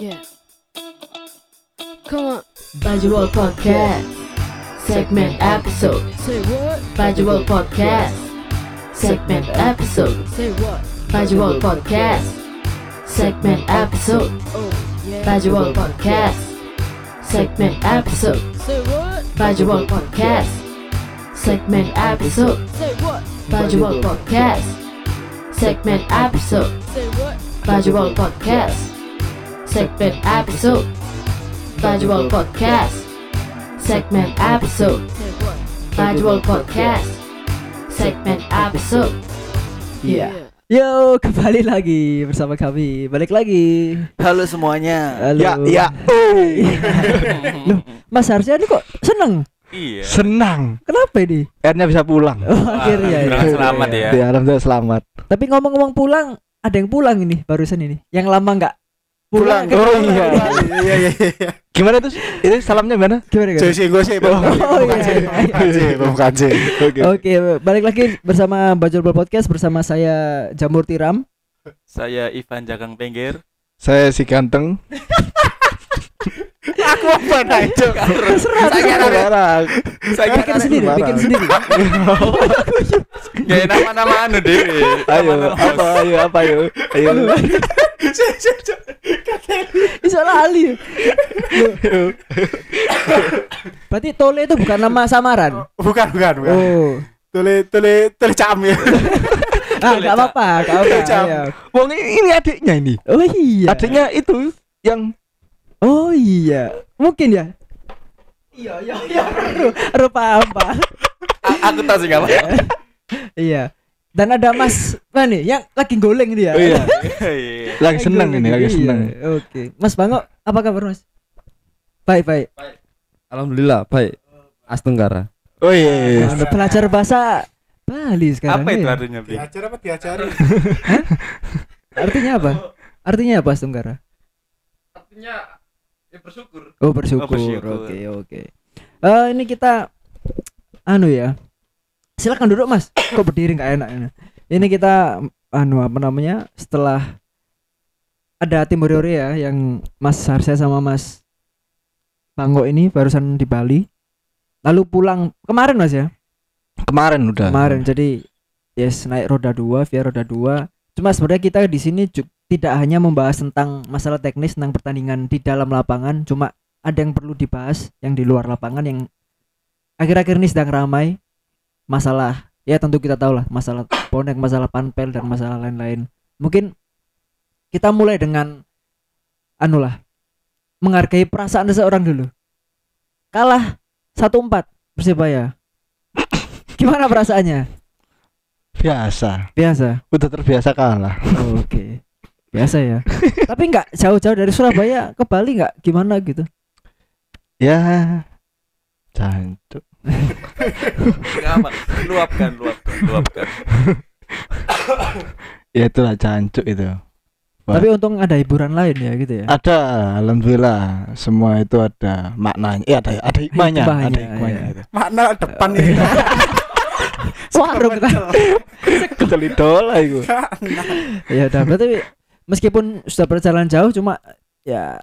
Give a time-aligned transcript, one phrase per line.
[0.00, 0.22] Yeah.
[2.08, 2.42] Come on.
[2.80, 4.08] Bajual Podcast.
[4.88, 6.00] Segment episode.
[6.24, 6.80] Say what?
[6.96, 8.16] Bajual Podcast.
[8.96, 10.26] Segment episode.
[10.28, 10.80] Say what?
[11.12, 12.24] Bajual Podcast.
[13.04, 14.32] Segment episode.
[14.56, 14.72] Oh,
[15.04, 15.20] yeah.
[15.20, 16.48] Bajual Podcast.
[17.22, 18.40] Segment episode.
[18.56, 19.20] Say what?
[19.36, 20.48] Bajual Podcast.
[21.36, 22.56] Segment episode.
[22.70, 23.20] Say what?
[23.52, 24.64] Bajual Podcast.
[25.52, 26.72] Segment episode.
[26.96, 27.36] Say what?
[27.68, 28.89] Bajual Podcast.
[29.70, 30.82] Segment episode.
[31.78, 33.06] Bajual Podcast.
[33.78, 34.98] Segment episode.
[35.94, 37.06] Bajual Podcast.
[37.86, 39.14] Segment episode.
[40.02, 40.50] Iya.
[40.66, 43.06] Yo, kembali lagi bersama kami.
[43.06, 43.94] Balik lagi.
[44.18, 45.30] Halo semuanya.
[45.30, 45.38] Halo.
[45.38, 45.86] Ya, ya.
[47.70, 47.78] Loh,
[48.10, 49.46] Mas harusnya ini kok seneng.
[49.70, 50.02] Iya.
[50.02, 50.82] Senang.
[50.82, 51.46] Kenapa ini?
[51.62, 52.42] Akhirnya bisa pulang.
[52.42, 53.38] Oh, akhirnya ya.
[53.38, 54.08] Alhamdulillah selamat ya.
[54.18, 55.02] Ya, alhamdulillah selamat.
[55.30, 58.02] Tapi ngomong-ngomong pulang, ada yang pulang ini barusan ini.
[58.10, 58.74] Yang lama nggak
[59.30, 59.64] pulang.
[59.70, 60.02] Oh kan?
[60.02, 60.26] iya.
[60.82, 61.50] Iya iya iya.
[61.70, 62.10] Gimana itu?
[62.42, 63.16] Itu salamnya gimana?
[63.30, 63.62] Gimana gimana?
[63.62, 64.42] Jadi sih gue sih Oh,
[64.82, 65.96] iya.
[65.96, 66.52] bukan sih.
[66.82, 67.00] Oke.
[67.06, 67.30] Oke,
[67.62, 71.22] balik lagi bersama Bajul Bol Podcast bersama saya Jamur Tiram.
[71.86, 73.38] Saya Ivan Jagang Pengger.
[73.80, 74.76] Saya si ganteng.
[76.90, 77.86] Aku apa nah itu?
[78.42, 79.62] Saya barang.
[80.16, 81.46] Saya Bikin sendiri, bikin sendiri.
[83.46, 84.82] Gak nama-nama anu dewe.
[85.06, 86.56] Ayo, apa ayo apa ayo.
[86.94, 87.10] Ayo.
[90.02, 90.74] Iso lali.
[93.90, 95.66] Berarti Tole itu bukan nama samaran.
[95.78, 96.54] Bukan bukan bukan.
[96.54, 96.90] Oh.
[97.30, 98.74] Tule tule tule cam ya.
[99.80, 100.98] Ah, enggak apa-apa, enggak apa-apa.
[101.06, 101.40] Ayo.
[101.70, 102.94] Wong ini, ini adiknya ini.
[103.06, 103.70] Oh iya.
[103.70, 104.50] Adiknya itu
[104.82, 105.14] yang
[105.80, 106.84] Oh iya.
[106.96, 107.44] Mungkin ya.
[108.52, 109.22] Iya, iya, iya.
[109.56, 110.76] Ru- Rupa apa?
[111.40, 112.28] A- Aku tahu sih apa.
[113.34, 113.74] Iya.
[114.10, 116.54] Dan ada Mas mana nih yang lagi goleng dia.
[116.54, 116.82] Oh iya,
[117.22, 117.74] Iya.
[117.78, 118.98] lagi seneng ini, lagi Iya, seneng.
[119.34, 119.62] Oke.
[119.74, 121.02] Mas Bango, apa kabar Mas?
[122.02, 122.46] Baik, baik.
[123.28, 124.18] Alhamdulillah baik.
[124.62, 125.30] Astenggara.
[125.58, 126.22] Oh iya.
[126.22, 126.26] iya.
[126.28, 127.46] Anda pelajar bahasa
[127.82, 128.62] Bali sekarang.
[128.62, 128.92] Apa itu ya?
[128.94, 129.20] artinya?
[129.22, 130.26] Diajar apa diajari?
[132.06, 132.50] Artinya apa?
[133.02, 133.94] Artinya apa Tunggara?
[134.94, 135.34] Artinya
[136.10, 136.62] ya bersyukur.
[136.82, 137.38] Oh bersyukur.
[137.38, 137.86] Oh.
[137.86, 138.40] Oke oke.
[139.00, 139.88] Eh ini kita
[140.84, 141.38] anu ya.
[142.18, 142.90] Silakan duduk mas.
[143.16, 144.08] Kok berdiri nggak enak ini?
[144.50, 145.22] Ini kita
[145.54, 146.50] anu apa namanya?
[146.58, 147.18] Setelah
[148.40, 151.20] ada Timur ya yang Mas Harsha sama Mas
[152.34, 153.84] Banggo ini barusan di Bali.
[154.64, 156.08] Lalu pulang kemarin mas ya?
[156.88, 157.52] Kemarin udah.
[157.52, 157.84] Kemarin.
[157.84, 158.24] Jadi
[158.76, 160.68] yes naik roda dua via roda dua.
[160.96, 162.08] Cuma sebenarnya kita di sini
[162.50, 166.50] tidak hanya membahas tentang masalah teknis tentang pertandingan di dalam lapangan, cuma
[166.82, 169.06] ada yang perlu dibahas yang di luar lapangan yang
[170.00, 171.20] akhir-akhir ini sedang ramai
[171.86, 176.10] masalah ya tentu kita tahu lah masalah bonek, masalah panpel dan masalah lain-lain.
[176.42, 176.74] Mungkin
[177.70, 178.66] kita mulai dengan
[179.62, 180.02] anu lah
[180.82, 182.26] menghargai perasaan seseorang dulu.
[183.30, 183.78] Kalah
[184.18, 184.66] 1-4
[184.98, 185.54] Persibaya.
[186.80, 187.68] Gimana perasaannya?
[188.80, 189.54] Biasa.
[189.54, 190.02] Biasa.
[190.10, 191.14] Udah terbiasa kalah.
[191.54, 192.09] Oke.
[192.50, 192.98] Biasa ya.
[193.50, 196.42] Tapi nggak jauh-jauh dari Surabaya ke Bali nggak gimana gitu.
[197.62, 197.78] Ya.
[199.14, 199.84] Jancuk.
[201.44, 201.68] Gak apa.
[202.08, 203.46] Luapkan, luapkan, luapkan.
[205.70, 206.82] Ya itulah jancuk itu.
[207.62, 207.74] Wah.
[207.78, 209.46] Tapi untung ada hiburan lain ya gitu ya.
[209.46, 209.78] Ada,
[210.18, 212.82] alhamdulillah semua itu ada maknanya.
[212.90, 214.58] Eh ada ada hikmahnya, Hikmahnya, ada hikmahnya.
[214.58, 214.70] iya.
[214.74, 214.82] itu.
[214.90, 215.92] Makna depan ini.
[217.54, 218.14] Warung kan.
[219.14, 220.20] Kecil idola itu.
[221.30, 221.86] ya udah berarti
[222.50, 224.18] meskipun sudah berjalan jauh cuma
[224.60, 224.98] ya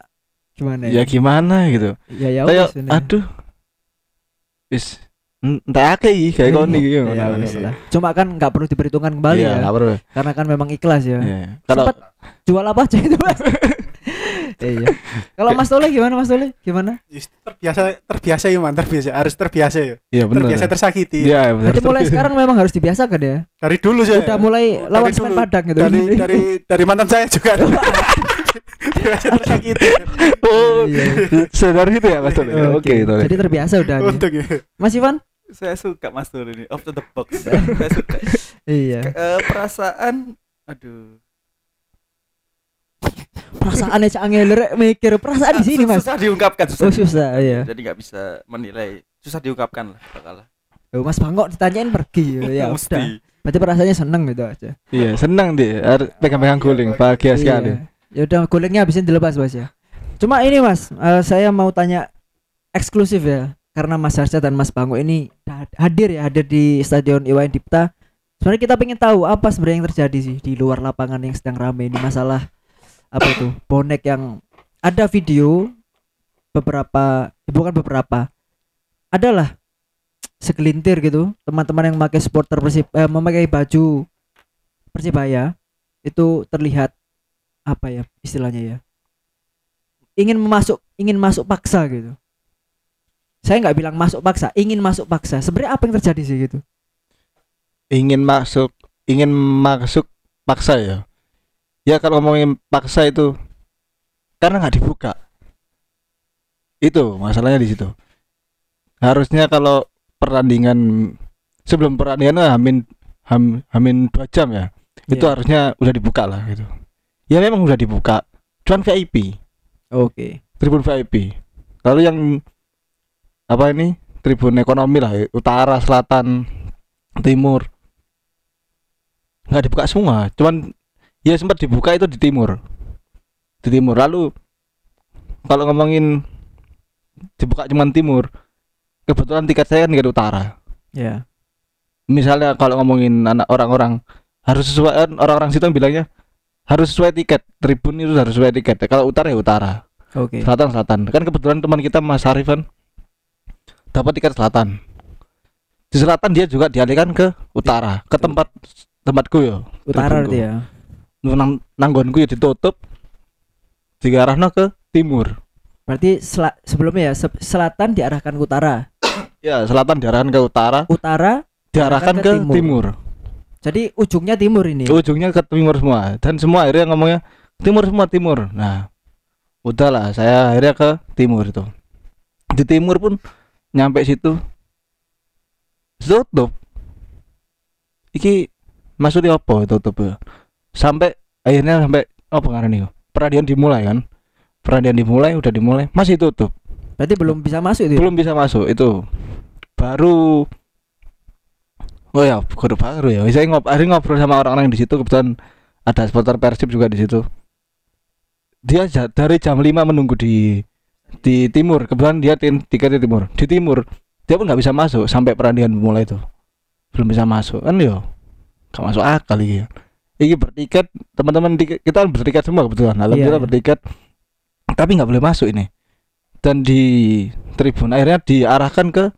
[0.53, 1.03] gimana Ya ya?
[1.06, 1.96] gimana gitu.
[2.12, 2.90] Ya ya Kayak ini.
[2.91, 3.24] aduh.
[4.68, 5.00] Wis
[5.40, 6.52] entah akeh kayak.
[6.52, 7.74] Ya wis lah.
[7.88, 9.57] Cuma kan nggak perlu diperhitungkan kembali Iya, ya.
[9.63, 9.94] nggak perlu.
[10.12, 11.19] Karena kan memang ikhlas ya.
[11.22, 11.62] Iya.
[11.63, 11.88] Kalau
[12.44, 13.40] jual apa aja itu Mas?
[14.59, 14.88] iya.
[15.38, 16.56] Kalau Mas Tole gimana Mas Tole?
[16.62, 17.02] Gimana?
[17.44, 19.96] Terbiasa terbiasa ya man terbiasa harus terbiasa ya.
[20.09, 20.47] iya benar.
[20.47, 21.28] Terbiasa tersakiti.
[21.28, 21.72] Iya, benar.
[21.74, 23.38] Berarti mulai sekarang memang harus dibiasakan ya.
[23.59, 24.16] Dari dulu sih.
[24.18, 25.40] Udah mulai lawan Dari semen dulu.
[25.44, 25.80] Padang gitu.
[25.80, 27.52] Dari dari dari mantan saya juga.
[28.97, 29.89] Terbiasa tersakiti.
[30.44, 31.06] Oh, Iya.
[31.51, 32.51] sadar gitu ya Mas Tole?
[32.74, 33.04] Oke.
[33.04, 33.98] Jadi terbiasa udah.
[34.06, 34.45] Untuk ya.
[34.80, 35.19] Mas Ivan?
[35.48, 36.68] Saya suka Mas Tur ini.
[36.68, 37.39] Off the box.
[37.48, 38.19] Saya suka.
[38.68, 39.01] Iya.
[39.16, 40.36] Eh, perasaan
[40.68, 41.16] aduh.
[43.57, 46.01] Perasaan aja angel rek mikir perasaan di sini Mas.
[46.01, 46.86] Susah diungkapkan, susah.
[46.86, 47.62] Oh susah iya.
[47.63, 49.01] Jadi nggak bisa menilai.
[49.19, 50.48] Susah diungkapkan lah kalah.
[50.95, 52.68] Oh, Mas Bangok ditanyain pergi ya udah.
[52.74, 53.04] Mesti.
[53.44, 54.69] Berarti perasaannya seneng gitu aja.
[54.89, 55.80] Iya, senang dia.
[55.80, 57.75] Harus pegang-pegang guling, bahagia sekali.
[57.75, 57.77] Iya.
[58.12, 59.71] Ya udah golengnya habisin dilepas Mas ya.
[60.18, 62.12] Cuma ini Mas, eh, saya mau tanya
[62.71, 63.56] eksklusif ya.
[63.71, 67.94] Karena Mas Harsha dan Mas Bango ini ha- hadir ya, hadir di Stadion Iwayan Dipta.
[68.38, 71.88] Sebenarnya kita pengen tahu apa sebenarnya yang terjadi sih di luar lapangan yang sedang ramai
[71.88, 72.50] ini masalah
[73.07, 73.48] apa itu?
[73.68, 74.44] Bonek yang
[74.83, 75.71] ada video
[76.51, 78.27] beberapa bukan beberapa
[79.12, 79.56] adalah
[80.38, 81.31] segelintir gitu.
[81.48, 84.04] Teman-teman yang memakai supporter persib eh, memakai baju
[84.92, 85.56] persibaya
[86.04, 86.94] itu terlihat
[87.63, 88.77] apa ya istilahnya ya?
[90.18, 92.12] Ingin masuk ingin masuk paksa gitu.
[93.45, 95.39] Saya nggak bilang masuk paksa ingin masuk paksa.
[95.39, 96.57] Sebenarnya apa yang terjadi sih gitu?
[97.88, 98.74] Ingin masuk
[99.07, 99.31] ingin
[99.63, 100.04] masuk
[100.44, 100.98] paksa ya
[101.88, 103.31] ya kalau ngomongin paksa itu
[104.44, 105.16] karena nggak dibuka.
[106.84, 107.88] Itu masalahnya di situ.
[109.00, 109.88] Harusnya kalau
[110.19, 111.13] pertandingan
[111.63, 112.84] sebelum pertandingan hamin
[113.25, 114.69] ham, hamin dua jam ya
[115.07, 115.31] itu Iya.
[115.31, 116.66] harusnya udah dibuka lah gitu.
[117.31, 118.28] Ya memang udah dibuka.
[118.68, 119.40] Cuman VIP
[119.95, 120.44] oke.
[120.60, 121.31] Tribun VIP
[121.88, 122.18] lalu yang
[123.48, 123.95] apa ini?
[124.19, 126.44] Tribun ekonomi lah utara selatan
[127.24, 127.63] timur.
[129.48, 130.76] Nggak dibuka semua cuman
[131.27, 132.56] ya sempat dibuka itu di timur.
[133.59, 134.00] Di timur.
[134.00, 134.31] Lalu
[135.44, 136.24] kalau ngomongin
[137.35, 138.29] dibuka cuman timur
[139.07, 140.44] kebetulan tiket saya kan tiket utara.
[140.91, 141.24] Ya.
[142.07, 144.00] Misalnya kalau ngomongin anak orang-orang
[144.47, 146.07] harus sesuai kan orang-orang situ bilangnya
[146.68, 148.88] harus sesuai tiket tribun itu harus sesuai tiket.
[148.88, 149.71] Kalau utara ya utara.
[150.15, 150.44] Oke.
[150.44, 151.00] Selatan selatan.
[151.12, 152.63] Kan kebetulan teman kita Mas Arif kan
[153.91, 154.80] dapat tiket selatan.
[155.88, 158.51] Di selatan dia juga dialihkan ke utara ke tempat
[159.07, 160.75] tempatku ya utara tribunku.
[161.25, 162.78] Nang nanggonku ya ditutup
[163.98, 165.42] diarahno ke timur.
[165.88, 168.75] Berarti sela- sebelumnya ya se- selatan diarahkan ke utara?
[169.38, 172.54] Ya selatan diarahkan ke utara utara diarahkan ke ke timur.
[172.58, 172.86] timur,
[173.62, 174.90] jadi ujungnya timur ini?
[174.90, 177.19] Ujungnya ke timur semua dan semua akhirnya ngomongnya
[177.62, 178.50] timur semua timur.
[178.50, 178.90] Nah
[179.62, 181.64] udahlah saya akhirnya ke timur itu.
[182.50, 183.14] Di timur pun
[183.78, 184.42] nyampe situ.
[186.02, 186.50] Tutup.
[188.18, 188.50] Iki
[188.98, 190.18] maksudnya apa tutup ya
[190.77, 194.06] sampai akhirnya sampai apa ngarani nih peradian dimulai kan?
[194.62, 196.53] Peradian dimulai udah dimulai masih tutup.
[197.01, 198.00] Berarti belum bisa masuk itu ya?
[198.06, 199.01] belum bisa masuk itu.
[199.74, 200.45] Baru
[202.13, 203.21] oh ya baru baru ya.
[203.33, 205.33] Saya ngob hari ngobrol sama orang-orang di situ kebetulan
[205.81, 207.25] ada supporter persib juga di situ.
[208.62, 210.62] Dia dari jam 5 menunggu di
[211.25, 211.89] di timur.
[211.89, 213.31] Kebetulan dia tim tiket di timur.
[213.33, 213.81] Di timur
[214.27, 216.19] dia pun nggak bisa masuk sampai perandingan mulai itu.
[216.91, 218.03] Belum bisa masuk kan yo.
[218.75, 219.63] Gak masuk akal iki
[220.18, 222.98] iki bertiket teman-teman kita bertiket semua kebetulan.
[222.98, 223.46] Alhamdulillah iya.
[223.46, 223.80] bertiket
[224.74, 225.69] tapi nggak boleh masuk ini.
[226.42, 227.25] Dan di
[227.58, 229.10] tribun akhirnya diarahkan ke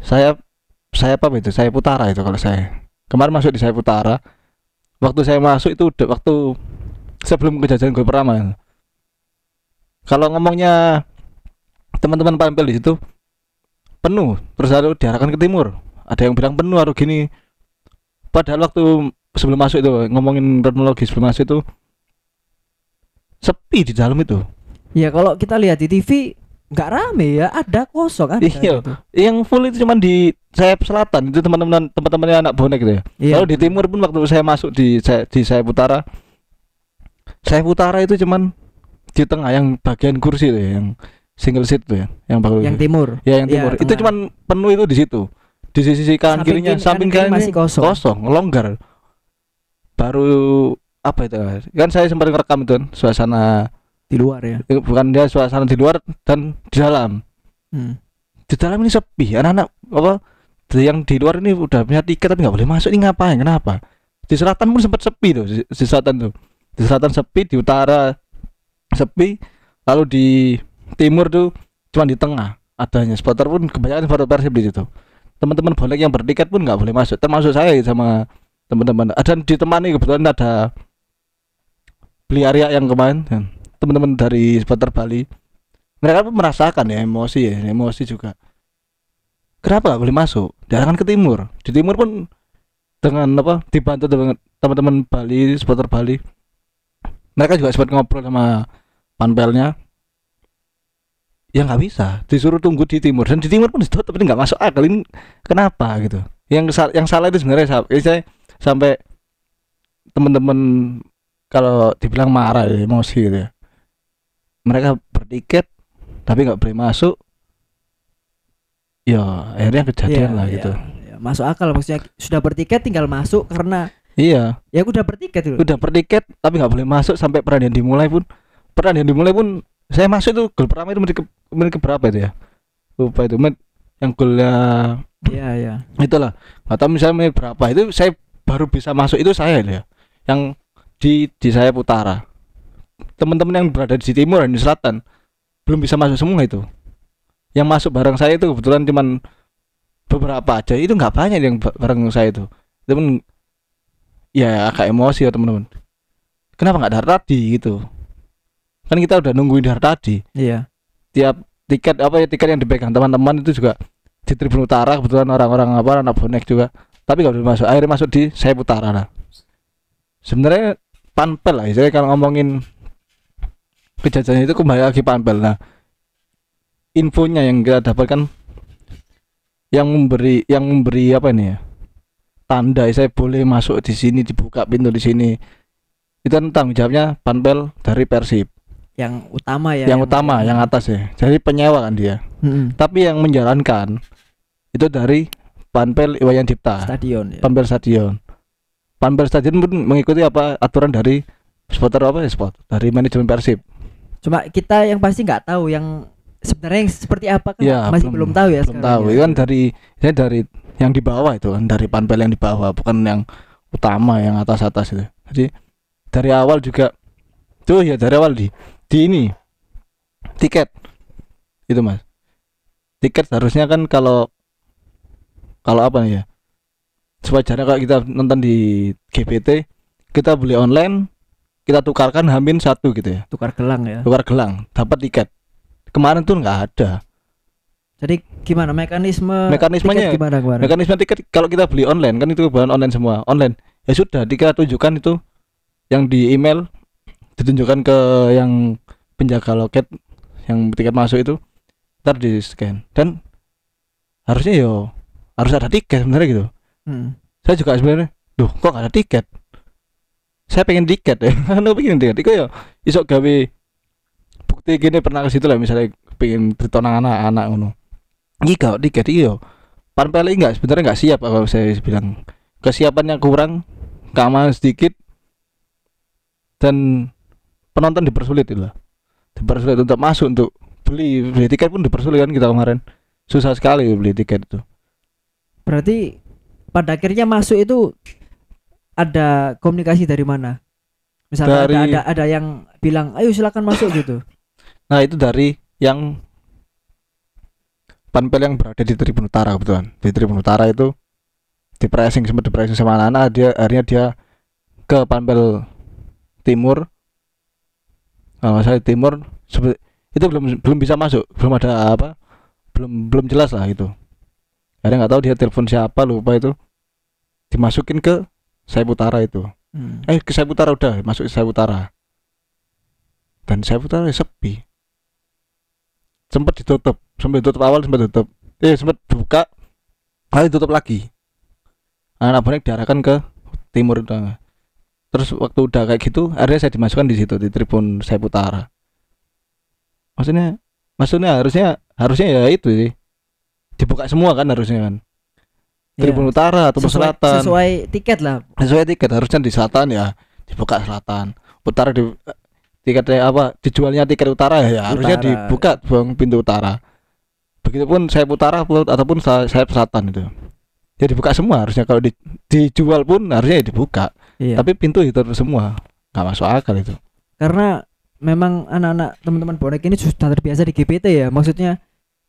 [0.00, 0.36] saya
[0.92, 1.52] saya apa itu?
[1.52, 2.84] Saya utara itu kalau saya.
[3.08, 4.20] Kemarin masuk di saya utara.
[4.96, 6.34] Waktu saya masuk itu udah waktu
[7.20, 8.56] sebelum kejadian gue pertama.
[10.08, 11.04] Kalau ngomongnya
[12.00, 12.96] teman-teman pampel di situ
[14.00, 14.40] penuh.
[14.56, 15.76] Terus lalu diarahkan ke timur.
[16.08, 17.28] Ada yang bilang penuh atau gini.
[18.32, 21.58] Padahal waktu sebelum masuk itu ngomongin kronologi sebelum masuk itu
[23.38, 24.40] sepi di dalam itu
[24.92, 26.32] ya kalau kita lihat di TV
[26.66, 28.82] nggak rame ya ada kosong ada Iya.
[28.82, 28.92] gitu.
[29.14, 33.34] yang full itu cuman di sayap selatan itu teman-teman teman-temannya anak bonek gitu ya Iya.
[33.36, 36.02] Kalau di timur pun waktu saya masuk di saya- di sayap utara,
[37.42, 38.50] sayap utara itu cuman
[39.08, 40.86] di tengah yang bagian kursi itu ya, yang
[41.34, 42.60] single seat tuh ya, yang bagus.
[42.60, 43.72] yang timur ya yang timur.
[43.72, 43.98] itu tengah.
[44.00, 45.20] cuman penuh itu di situ.
[45.70, 47.82] Di sisi kanan Samping kirinya, kiri- samping kanan kanan masih kosong.
[47.84, 48.66] kosong, longgar.
[49.96, 51.36] Baru apa itu?
[51.72, 53.72] Kan saya sempat ngerekam itu kan, suasana
[54.06, 57.24] di luar ya eh, bukan dia suasana di luar dan di dalam.
[57.74, 57.98] Hmm.
[58.46, 60.22] Di dalam ini sepi, anak-anak apa
[60.74, 63.78] yang di luar ini udah punya tiket tapi nggak boleh masuk ini ngapain kenapa
[64.26, 66.32] di selatan pun sempat sepi tuh di, di selatan tuh
[66.74, 68.10] di selatan sepi di utara
[68.90, 69.38] sepi
[69.86, 70.26] lalu di
[70.98, 71.54] timur tuh
[71.94, 74.82] cuma di tengah adanya supporter pun kebanyakan supporter persib di situ
[75.38, 78.26] teman-teman bonek yang bertiket pun nggak boleh masuk termasuk saya sama
[78.66, 79.14] teman-teman.
[79.14, 80.74] Dan ditemani kebetulan ada
[82.26, 83.26] beli yang kemarin
[83.78, 85.22] teman-teman dari supporter Bali.
[86.02, 88.36] Mereka merasakan ya emosi ya emosi juga.
[89.64, 90.54] Kenapa nggak boleh masuk?
[90.68, 91.50] Diarahkan ke timur.
[91.64, 92.30] Di timur pun
[93.00, 96.16] dengan apa dibantu dengan teman-teman Bali supporter Bali.
[97.36, 98.66] Mereka juga sempat ngobrol sama
[99.16, 99.76] panpelnya.
[101.54, 103.24] Ya nggak bisa disuruh tunggu di timur.
[103.24, 104.84] Dan di timur pun ditutup tapi nggak masuk akal.
[104.84, 105.00] Ini
[105.40, 106.20] kenapa gitu?
[106.52, 108.22] Yang yang salah itu sebenarnya saya
[108.58, 108.96] sampai
[110.12, 110.58] teman-teman
[111.46, 113.48] kalau dibilang marah ya, emosi gitu ya.
[114.66, 115.66] Mereka bertiket
[116.26, 117.14] tapi nggak boleh masuk.
[119.06, 119.22] Ya
[119.54, 120.70] akhirnya kejadian Iya, lah iya, gitu.
[120.74, 121.14] iya.
[121.16, 124.58] masuk akal maksudnya sudah bertiket tinggal masuk karena iya.
[124.74, 128.26] Ya udah bertiket itu udah bertiket tapi nggak boleh masuk sampai pertandingan dimulai pun.
[128.74, 131.22] Pertandingan dimulai pun saya masuk itu gol pertama itu menit ke,
[131.54, 132.30] menit ke berapa itu ya?
[132.98, 133.56] Lupa itu menit
[134.02, 134.52] yang golnya
[135.30, 135.74] iya iya.
[136.02, 136.34] itulah.
[136.66, 137.64] Nggak tahu misalnya menit berapa.
[137.70, 138.10] Itu saya
[138.46, 139.82] baru bisa masuk itu saya ya
[140.24, 140.54] yang
[141.02, 142.24] di di saya utara.
[143.20, 145.04] Teman-teman yang berada di timur dan di selatan
[145.68, 146.64] belum bisa masuk semua itu.
[147.52, 149.20] Yang masuk bareng saya itu kebetulan cuman
[150.08, 150.78] beberapa aja.
[150.78, 152.48] Itu nggak banyak yang ba- bareng saya itu.
[152.86, 153.20] Temen
[154.32, 155.66] ya agak emosi ya teman-teman
[156.56, 157.74] kenapa nggak dari tadi gitu?
[158.88, 160.16] Kan kita udah nungguin dari tadi.
[160.34, 160.66] Iya.
[161.16, 163.72] tiap tiket apa ya tiket yang dipegang teman-teman itu juga
[164.28, 166.68] di Tribun Utara kebetulan orang-orang apa anak bonek juga
[167.06, 169.06] tapi kalau masuk akhirnya masuk di Sayap Utara lah
[170.20, 170.74] sebenarnya
[171.14, 172.60] panpel lah saya kalau ngomongin
[174.06, 175.40] kejadian itu kembali lagi panpel.
[175.40, 175.56] Nah
[176.96, 178.28] infonya yang kita dapatkan
[179.74, 181.56] yang memberi yang memberi apa ini ya?
[182.46, 185.30] Tanda saya boleh masuk di sini dibuka pintu di sini.
[186.22, 188.46] Itu tanggung jawabnya panpel dari Persib.
[188.96, 189.86] Yang utama ya.
[189.90, 191.10] yang utama yang atas ya.
[191.18, 192.22] Jadi penyewa kan dia.
[192.36, 192.76] Mm-mm.
[192.76, 193.96] tapi yang menjalankan
[194.76, 195.24] itu dari
[195.76, 196.80] Panpel Iwayan Dipta.
[196.82, 197.40] Stadion ya.
[197.44, 198.16] Panpel Stadion.
[198.96, 201.20] Panpel Stadion pun mengikuti apa aturan dari
[201.68, 203.60] supporter apa ya spot dari manajemen Persib.
[204.24, 206.08] Cuma kita yang pasti nggak tahu yang
[206.40, 209.02] sebenarnya yang seperti apa kan Ya, masih belum- belum, tahu ya belum tahu.
[209.02, 209.10] ya.
[209.10, 209.60] itu kan dari
[210.00, 210.40] saya dari
[210.76, 213.20] yang di bawah itu kan dari Panpel yang di bawah bukan yang
[213.68, 215.04] utama yang atas atas itu.
[215.28, 215.44] Jadi
[216.08, 216.88] dari awal juga
[217.62, 218.48] tuh ya dari awal di
[218.88, 219.22] di ini
[220.38, 220.72] tiket.
[221.66, 222.00] Itu mas.
[222.96, 224.32] Tiket harusnya kan kalau
[225.66, 226.22] kalau apa nih ya?
[227.26, 228.54] Sewajarnya kalau kita nonton di
[229.10, 229.66] GPT
[230.14, 231.10] kita beli online
[231.66, 233.20] kita tukarkan hamin satu gitu ya.
[233.26, 234.00] Tukar gelang ya.
[234.06, 235.28] tukar gelang dapat tiket.
[235.90, 237.02] Kemarin tuh nggak ada.
[237.98, 238.70] Jadi gimana?
[238.70, 240.62] Mekanisme Mekanismenya- tiket gimana kemarin?
[240.62, 243.26] mekanisme tiket kalau kita beli online kan itu bahan online semua.
[243.26, 243.58] Online.
[243.88, 245.18] Ya sudah kita tunjukkan itu
[245.90, 246.70] yang di email
[247.34, 247.98] ditunjukkan ke
[248.38, 248.78] yang
[249.18, 249.90] penjaga loket
[250.46, 251.34] yang tiket masuk itu.
[252.06, 253.18] Ntar di scan dan
[254.30, 254.94] harusnya yo
[255.36, 256.44] harus ada tiket sebenarnya gitu.
[256.86, 257.18] Hmm.
[257.42, 259.24] saya juga sebenarnya duh kok gak ada tiket?
[260.48, 262.16] Saya pengen tiket ya kan pengen tiket?
[262.16, 262.46] Itu ya
[262.88, 263.34] isok gawe
[264.48, 267.68] bukti gini pernah ke situ lah misalnya pengen ditonang anak-anak ngono.
[268.42, 269.38] Iki gak tiket iyo
[269.96, 272.24] panpel ini enggak sebenarnya nggak siap kalau saya bilang.
[272.56, 273.62] Kesiapannya kurang
[274.16, 274.90] keamanan sedikit
[276.56, 277.08] dan
[277.76, 278.72] penonton dipersulit itu lah.
[279.36, 280.50] Dipersulit untuk masuk untuk
[280.82, 282.80] beli beli tiket pun dipersulit kan kita kemarin.
[283.28, 284.58] Susah sekali beli tiket itu
[285.66, 286.22] Berarti
[286.70, 287.90] pada akhirnya masuk itu
[288.94, 290.62] ada komunikasi dari mana?
[291.26, 294.22] Misalnya ada, Dari- ada ada yang bilang, ayo silakan masuk gitu.
[294.86, 296.22] Nah itu dari yang
[298.14, 299.90] panpel yang berada di Tribun Utara kebetulan.
[299.98, 300.94] Di Tribun Utara itu
[301.76, 303.24] di pressing sempat di pressing sama anak-anak.
[303.34, 304.04] Dia akhirnya dia
[304.86, 305.66] ke panpel
[306.46, 306.86] timur.
[308.38, 309.18] Kalau saya timur
[310.14, 311.26] itu belum belum bisa masuk.
[311.34, 312.14] Belum ada apa
[312.70, 313.90] belum belum jelas lah itu
[314.86, 316.54] akhirnya nggak tahu dia telepon siapa lupa itu.
[317.50, 318.22] Dimasukin ke
[318.70, 319.42] Sayap Utara itu.
[319.74, 320.06] Hmm.
[320.06, 321.90] eh ke Sayap Utara udah masuk ke Sayap Utara
[323.50, 324.62] dan Sayap Utara ya sepi.
[326.30, 327.02] Sempat ditutup.
[327.18, 328.30] Sempat ditutup awal sempat tutup
[328.62, 329.50] eh sempat buka
[330.30, 331.10] lalu ditutup lagi.
[332.22, 333.14] Anak bonek diarahkan ke
[333.74, 334.14] timur itu.
[335.10, 338.70] Terus waktu udah kayak gitu akhirnya saya dimasukkan di situ di tribun Sayap Utara
[340.16, 340.56] maksudnya
[340.96, 342.90] maksudnya harusnya harusnya ya itu sih
[343.76, 344.94] dibuka semua kan harusnya kan?
[345.96, 347.40] Ya, tribun utara atau sesuai, selatan.
[347.40, 348.44] sesuai tiket lah.
[348.60, 350.06] sesuai tiket harusnya di selatan ya.
[350.44, 351.32] Dibuka selatan.
[351.64, 352.04] Utara di
[352.82, 355.24] tiketnya apa dijualnya tiket utara ya, ya harusnya Utara.
[355.24, 356.78] dibuka bang pintu utara.
[357.64, 360.22] Begitupun sayap utara pun- ataupun sa- sayap selatan itu.
[360.96, 361.82] Ya dibuka semua harusnya.
[361.82, 362.14] Kalau di-
[362.46, 364.06] dijual pun harusnya ya dibuka.
[364.36, 364.60] Iya.
[364.60, 365.80] tapi pintu ditutup semua.
[366.12, 366.92] Nggak masuk akal itu.
[367.40, 367.80] Karena
[368.20, 371.32] memang anak-anak teman-teman bonek ini sudah terbiasa di GPT ya.
[371.32, 371.80] Maksudnya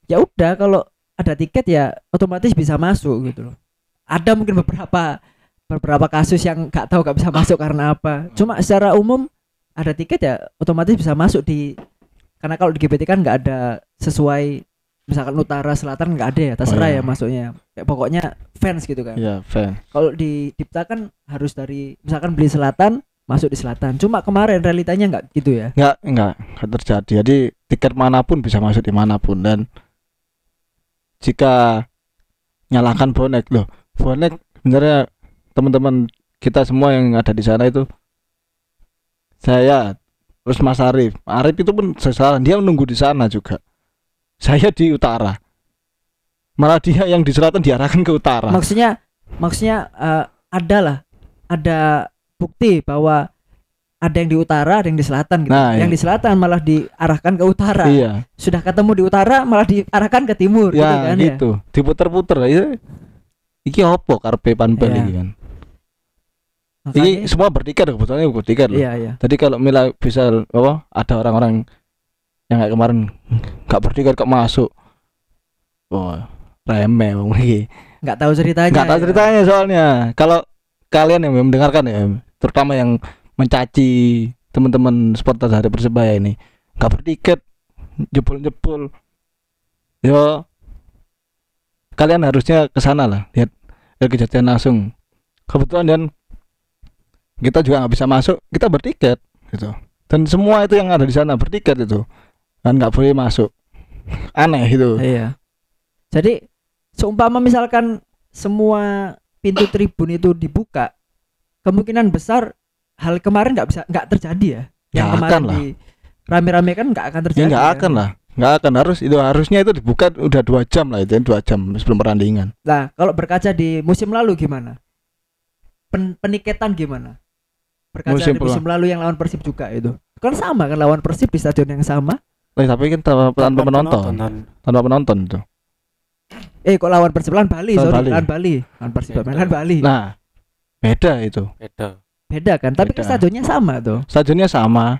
[0.07, 0.87] ya udah kalau
[1.17, 3.55] ada tiket ya otomatis bisa masuk gitu loh.
[4.05, 5.19] Ada mungkin beberapa
[5.67, 8.29] beberapa kasus yang nggak tahu nggak bisa masuk karena apa.
[8.37, 9.25] Cuma secara umum
[9.73, 11.75] ada tiket ya otomatis bisa masuk di
[12.37, 14.61] karena kalau di GPT kan nggak ada sesuai
[15.07, 16.99] misalkan utara selatan nggak ada ya terserah Oh, iya.
[16.99, 17.45] ya masuknya.
[17.73, 18.23] Kayak pokoknya
[18.55, 19.15] fans gitu kan.
[19.17, 23.99] Ya fan kalau di Dipta kan harus dari misalkan beli selatan masuk di selatan.
[23.99, 25.75] Cuma kemarin realitanya nggak gitu ya.
[25.75, 27.11] Nggak nggak nggak terjadi.
[27.25, 29.67] Jadi tiket mana pun bisa masuk di mana pun dan
[31.23, 31.85] jika
[32.69, 33.65] nyalakan bonek loh
[33.97, 35.07] bonek sebenarnya
[35.55, 37.87] teman-teman kita semua yang ada di sana itu
[39.41, 39.97] saya
[40.45, 43.59] terus Mas Arif Arif itu pun sesalan dia menunggu di sana juga.
[44.37, 45.33] Saya di utara.
[46.57, 48.53] Malah dia yang di selatan diarahkan ke utara.
[48.53, 49.01] Maksudnya
[49.41, 50.97] maksudnya eh, ada lah
[51.49, 53.29] ada bukti bahwa
[53.97, 55.93] ada yang di utara ada yang di selatan gitu Nah, yang iya.
[55.93, 60.69] di selatan malah diarahkan ke utara iya sudah ketemu di utara malah diarahkan ke timur
[60.69, 62.63] gitu ya kan gitu diputer-puter ya
[63.63, 65.01] iki opo karpe panpel Iya.
[65.01, 65.27] iki kan
[66.95, 71.67] ini semua bertiket kebetulan bertiket loh iya iya Jadi kalau Mila bisa apa ada orang-orang
[72.47, 72.97] yang kayak kemarin
[73.67, 74.71] nggak bertiket kok masuk.
[75.91, 76.31] Wah,
[76.63, 77.67] remeh wong iki.
[77.99, 79.03] nggak tahu ceritanya Nggak tahu ya.
[79.03, 79.85] ceritanya soalnya.
[80.15, 80.39] Kalau
[80.87, 82.07] kalian yang mendengarkan ya,
[82.39, 83.03] terutama yang
[83.37, 83.89] mencaci
[84.49, 86.33] teman-teman supporter dari Persebaya ini
[86.77, 87.39] nggak bertiket,
[88.13, 88.89] jebol-jebol.
[90.01, 90.45] Yo
[91.97, 93.49] kalian harusnya ke sana lah, lihat
[93.97, 94.93] kejadian langsung.
[95.47, 96.01] Kebetulan dan
[97.39, 99.17] kita juga nggak bisa masuk, kita bertiket
[99.53, 99.71] gitu.
[100.09, 102.01] Dan semua itu yang ada di sana bertiket itu,
[102.61, 103.53] dan nggak boleh masuk.
[104.37, 104.97] Aneh itu.
[104.97, 105.37] Iya.
[106.09, 106.41] Jadi
[106.97, 108.01] seumpama misalkan
[108.33, 110.93] semua pintu tribun itu dibuka,
[111.61, 112.56] kemungkinan besar
[112.97, 114.63] hal kemarin nggak bisa nggak terjadi ya.
[114.89, 115.53] Yang Nggak kemarin akan lah.
[115.53, 115.63] di
[116.27, 117.47] rame-rame kan nggak akan Ya terjadi.
[117.47, 117.73] nggak kan?
[117.73, 121.39] akan lah, nggak akan harus itu harusnya itu dibuka udah dua jam lah itu dua
[121.39, 122.47] jam sebelum pertandingan.
[122.61, 124.77] Nah, kalau berkaca di musim lalu gimana?
[125.87, 127.21] Pen peniketan gimana?
[127.95, 129.95] Berkaca Musim di musim lalu yang lawan Persib juga itu.
[130.19, 132.19] Kan sama kan lawan Persib di stadion yang sama.
[132.53, 134.33] Eh, tapi kan tanpa, tanpa penonton, penontonan.
[134.59, 135.39] tanpa penonton itu.
[136.61, 138.09] Eh kok lawan Persib lawan Bali, Lawan sorry, Bali.
[138.11, 138.53] lawan Bali.
[138.77, 139.77] Lawan Persib lawan Bali.
[139.79, 140.03] Nah,
[140.77, 141.43] beda itu.
[141.55, 142.03] Beda.
[142.27, 142.75] Beda kan?
[142.75, 143.09] Tapi kan Beda.
[143.15, 143.99] stadionnya sama tuh.
[144.11, 144.99] Stadionnya sama.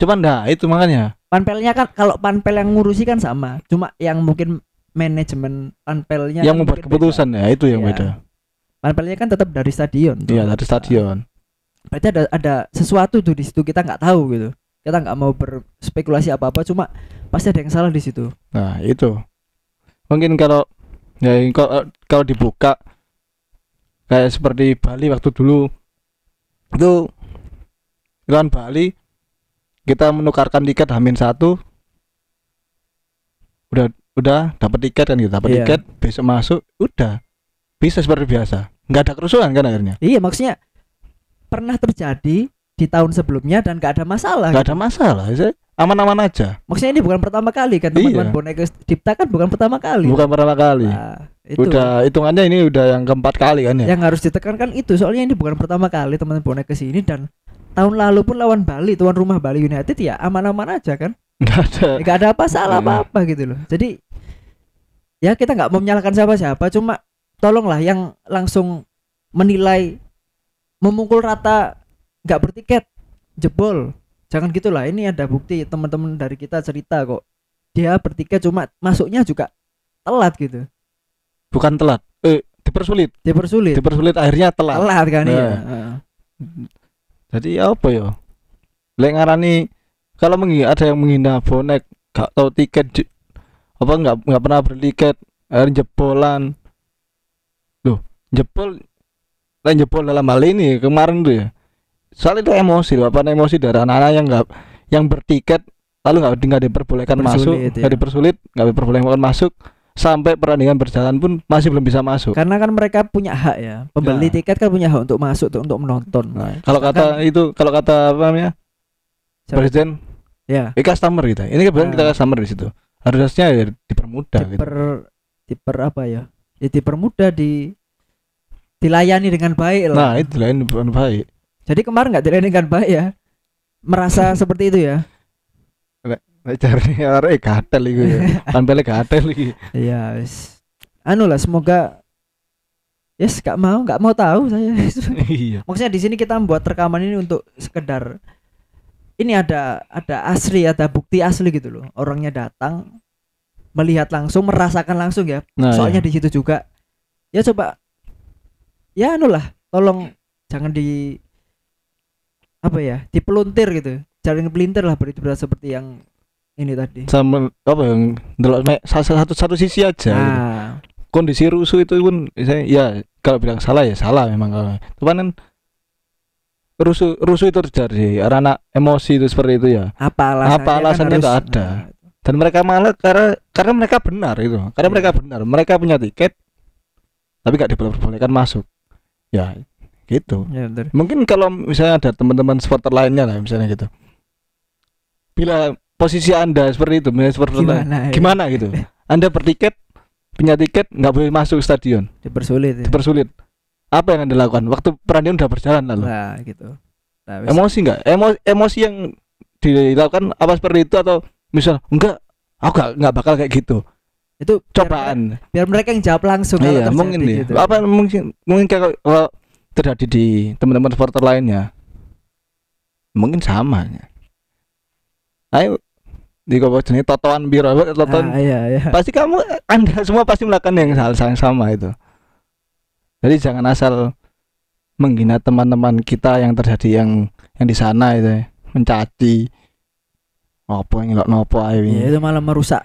[0.00, 1.14] Cuman nah itu makanya.
[1.28, 3.60] Panpelnya kan kalau panpel yang ngurusi kan sama.
[3.68, 4.60] Cuma yang mungkin
[4.92, 7.88] manajemen panpelnya yang kan membuat keputusan ya itu yang Iya.
[7.92, 8.08] beda.
[8.12, 8.80] beda.
[8.82, 10.16] Panpelnya kan tetap dari stadion.
[10.20, 10.32] tuh.
[10.32, 11.16] Iya dari stadion.
[11.88, 14.48] Berarti ada ada sesuatu tuh di situ kita nggak tahu gitu.
[14.82, 16.64] Kita nggak mau berspekulasi apa-apa.
[16.64, 16.88] Cuma
[17.28, 18.32] pasti ada yang salah di situ.
[18.52, 19.16] Nah itu.
[20.08, 20.64] Mungkin kalau
[21.20, 22.76] ya kalau, kalau dibuka
[24.08, 25.70] kayak seperti Bali waktu dulu
[26.72, 26.92] itu
[28.26, 28.92] lawan Bali
[29.82, 31.58] kita menukarkan tiket Hamin satu
[33.72, 35.56] udah udah dapat tiket kan gitu dapat Iya.
[35.64, 37.24] tiket besok masuk udah
[37.80, 40.60] bisa seperti biasa nggak ada kerusuhan kan akhirnya Iya maksudnya
[41.48, 44.50] pernah terjadi di tahun sebelumnya dan nggak ada masalah.
[44.50, 44.72] nggak gitu.
[44.72, 48.34] ada masalah saya aman-aman aja Maksudnya ini bukan pertama kali kan teman-teman Iya.
[48.34, 48.64] boneka
[49.16, 50.06] kan bukan pertama kali.
[50.06, 51.64] bukan pertama kali Nah, itu.
[51.64, 55.34] udah hitungannya ini udah yang keempat kali kan ya Yang harus ditekankan itu soalnya ini
[55.34, 57.32] bukan pertama kali teman-teman bonek ke sini dan
[57.72, 61.16] tahun lalu pun lawan Bali tuan rumah Bali United ya aman-aman aja kan.
[61.40, 63.58] nggak ada Ya, nggak ada apa salah apa-apa gitu loh.
[63.66, 63.98] Jadi
[65.18, 67.00] ya kita nggak mau menyalahkan siapa-siapa cuma
[67.38, 68.84] tolonglah yang langsung
[69.30, 69.96] menilai
[70.78, 71.80] memukul rata
[72.22, 72.84] nggak bertiket
[73.34, 73.90] jebol
[74.32, 77.20] jangan gitulah ini ada bukti teman-teman dari kita cerita kok.
[77.76, 79.52] Dia bertiket cuma masuknya juga
[80.00, 80.64] telat gitu.
[81.52, 82.00] Bukan telat.
[82.24, 83.12] Eh dipersulit.
[83.20, 83.76] Dipersulit.
[83.76, 84.80] Dipersulit akhirnya telat.
[84.80, 85.36] Telat kan Nah.
[85.36, 85.52] ya
[87.32, 88.06] jadi apa ya?
[88.96, 89.68] Lek ngarani
[90.16, 93.08] kalau mengi- ada yang menghina bonek gak tahu tiket
[93.80, 95.16] apa nggak nggak pernah bertiket
[95.48, 96.42] akhirnya jebolan.
[97.84, 98.00] Loh
[98.32, 98.80] jebol
[99.62, 101.46] lain jebol dalam hal ini kemarin tuh ya
[102.12, 104.46] soalnya itu emosi apa emosi dari anak-anak yang nggak
[104.92, 105.64] yang bertiket
[106.02, 107.94] lalu nggak nggak diperbolehkan masuk nggak ya.
[107.94, 109.52] dipersulit nggak diperbolehkan masuk
[109.92, 112.32] sampai pertandingan berjalan pun masih belum bisa masuk.
[112.32, 113.76] Karena kan mereka punya hak ya.
[113.92, 114.34] Pembeli Nah.
[114.40, 116.32] tiket kan punya hak untuk masuk tuh, untuk menonton.
[116.32, 118.50] Nah, kalau kata itu kalau kata apa namanya?
[119.52, 120.00] Presiden?
[120.48, 120.72] Ya.
[120.72, 121.44] Eh customer kita.
[121.44, 121.94] Ini kebetulan Nah.
[121.96, 122.66] kita customer di situ.
[123.04, 124.56] Harusnya ya dipermudah gitu.
[124.56, 124.72] diper
[125.44, 126.22] diper apa ya?
[126.56, 127.76] Ya dipermudah di
[128.80, 129.96] dilayani dengan baik lah.
[129.96, 131.28] Nah itu lain bukan baik
[131.62, 133.04] jadi kemarin nggak dilayani dengan baik ya?
[133.82, 135.06] Merasa seperti itu ya?
[136.42, 138.18] Cari arek gatel iku ya.
[138.54, 139.48] Tampilnya gatel iki.
[139.70, 140.58] Iya wis.
[141.06, 142.02] Anu lah semoga
[143.14, 144.74] yes gak mau nggak mau tahu saya.
[145.30, 145.60] Iya.
[145.62, 148.18] Maksudnya di sini kita membuat rekaman ini untuk sekedar
[149.14, 151.86] ini ada ada asli ada bukti asli gitu loh.
[151.94, 152.98] Orangnya datang
[153.72, 155.46] melihat langsung merasakan langsung ya.
[155.54, 156.06] Nah soalnya iya.
[156.06, 156.66] di situ juga.
[157.30, 157.78] Ya coba.
[158.98, 160.10] Ya anu lah tolong
[160.50, 161.16] jangan di
[162.62, 163.92] apa ya dipeluntir gitu.
[164.22, 165.98] Jangan pelintir lah berita berita seperti yang
[166.54, 167.10] ini tadi.
[167.10, 170.14] Sama apa yang delok me- sa- satu satu sisi aja gitu.
[170.14, 170.78] nah.
[171.10, 172.84] Kondisi rusuh itu pun saya ya
[173.20, 174.72] kalau bilang salah ya salah memang kalau.
[174.96, 175.28] Cuman kan
[176.78, 179.84] rusuh rusuh itu terjadi karena emosi itu seperti itu ya.
[179.94, 180.56] Apa alasannya?
[180.56, 181.66] Apa kan alasannya harus- nggak ada.
[181.66, 181.78] nah,
[182.22, 184.56] dan mereka malah karena karena mereka benar itu.
[184.72, 184.94] Karena Iya.
[184.94, 185.40] mereka benar.
[185.42, 186.32] Mereka punya tiket
[187.42, 188.64] tapi nggak diperbolehkan masuk.
[189.28, 189.52] Ya
[190.12, 190.44] gitu.
[190.52, 190.92] Ya betul.
[190.92, 193.86] mungkin kalau misalnya ada teman-teman supporter lainnya lah misalnya gitu.
[195.32, 198.10] Bila posisi anda seperti itu misalnya supporter lain, gimana ya?
[198.12, 198.66] gimana gitu?
[199.12, 199.76] Anda bertiket
[200.32, 202.08] punya tiket nggak boleh masuk stadion.
[202.24, 202.84] Dipersulit ya.
[202.88, 203.28] dipersulit.
[203.92, 204.64] Apa yang anda lakukan?
[204.72, 206.04] Waktu pertandingan udah berjalan lalu.
[206.08, 206.68] Nah gitu.
[207.28, 207.98] Nah, emosi nggak?
[208.08, 208.94] Emosi emosi yang
[209.60, 211.20] dilakukan apa seperti itu atau
[211.52, 212.18] misal enggak
[212.56, 213.76] aku nggak nggak bakal kayak gitu.
[214.40, 215.18] Itu biar- cobaan.
[215.52, 217.36] biar mereka yang jawab langsung iya mungkin nih.
[217.46, 217.52] gitu.
[217.54, 219.26] apa mungkin mungkin kalau kalau
[219.72, 220.26] terjadi di
[220.60, 221.72] teman-teman supporter lainnya.
[223.12, 224.04] Mungkin sama ya.
[225.52, 225.76] ayo
[226.48, 228.82] di kau jenis totoan biro totoan Ah, iya iya.
[228.88, 229.36] Pasti kamu
[229.68, 231.92] anda semua pasti melakukan yang hal yang sama itu.
[233.20, 234.16] Jadi jangan asal
[234.96, 237.28] menghina teman-teman kita yang terjadi yang
[237.60, 239.52] yang di sana itu mencaci.
[240.72, 241.84] Apa yang ngelok nopo ayo.
[241.84, 242.80] Ya, itu malah merusak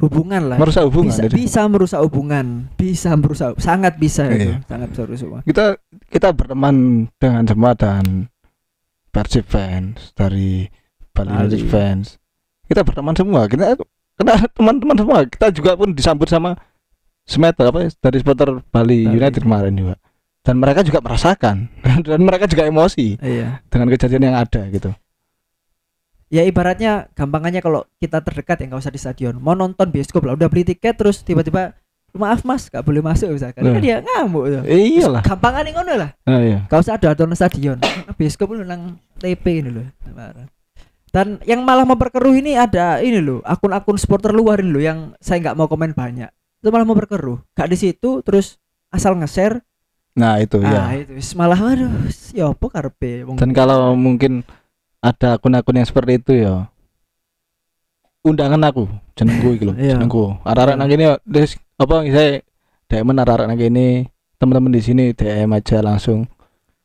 [0.00, 0.58] hubungan lah.
[0.60, 1.34] Merusak hubungan bisa, jadi.
[1.34, 2.46] bisa merusak hubungan.
[2.76, 4.56] Bisa merusak sangat bisa itu Iya.
[4.68, 5.44] sangat bisa merusak hubungan.
[5.48, 5.64] kita
[6.12, 6.76] kita berteman
[7.16, 8.28] dengan semua dan
[9.10, 10.68] Persib fans dari
[11.16, 11.32] Bali.
[11.32, 12.20] United fans.
[12.68, 13.48] Kita berteman semua.
[13.48, 13.72] Kita
[14.20, 15.18] karena teman-teman semua.
[15.24, 16.52] Kita juga pun disambut sama
[17.26, 19.16] Smet apa ya, dari supporter Bali, Bali.
[19.16, 19.96] United kemarin juga.
[20.44, 21.72] Dan mereka juga merasakan.
[22.06, 23.64] Dan mereka juga emosi iya.
[23.66, 24.92] dengan kejadian yang ada gitu
[26.32, 29.38] ya ibaratnya gampangannya kalau kita terdekat ya nggak usah di stadion.
[29.38, 31.74] Mau nonton bioskop lah udah beli tiket terus tiba-tiba
[32.16, 33.60] maaf mas gak boleh masuk misalkan.
[33.60, 33.76] Nah.
[33.76, 34.62] kan dia ngamuk tuh.
[34.64, 35.22] Eh, iyalah.
[35.22, 36.10] gampangannya ngono lah.
[36.24, 36.58] Nah, iya.
[36.66, 37.76] Gak usah ada aturan stadion.
[37.78, 39.86] Nah, bioskop lu nang TP ini loh
[41.16, 45.40] dan yang malah memperkeruh ini ada ini loh akun-akun supporter luar ini loh yang saya
[45.40, 46.28] nggak mau komen banyak.
[46.60, 47.56] Itu malah memperkeruh.
[47.56, 48.60] Gak di situ terus
[48.92, 49.64] asal nge-share.
[50.16, 51.92] Nah itu ah ya itu malah waduh
[52.32, 52.92] ya apa
[53.28, 54.44] wong dan kalau mungkin
[55.06, 56.66] ada akun-akun yang seperti itu ya
[58.22, 59.94] undangan aku jenengku iki lho Iya.
[59.94, 60.80] jenengku arek-arek Iya.
[60.80, 62.30] nang kene des apa saya
[62.86, 63.86] DM arek-arek nang kene
[64.36, 66.26] teman-teman di sini DM aja langsung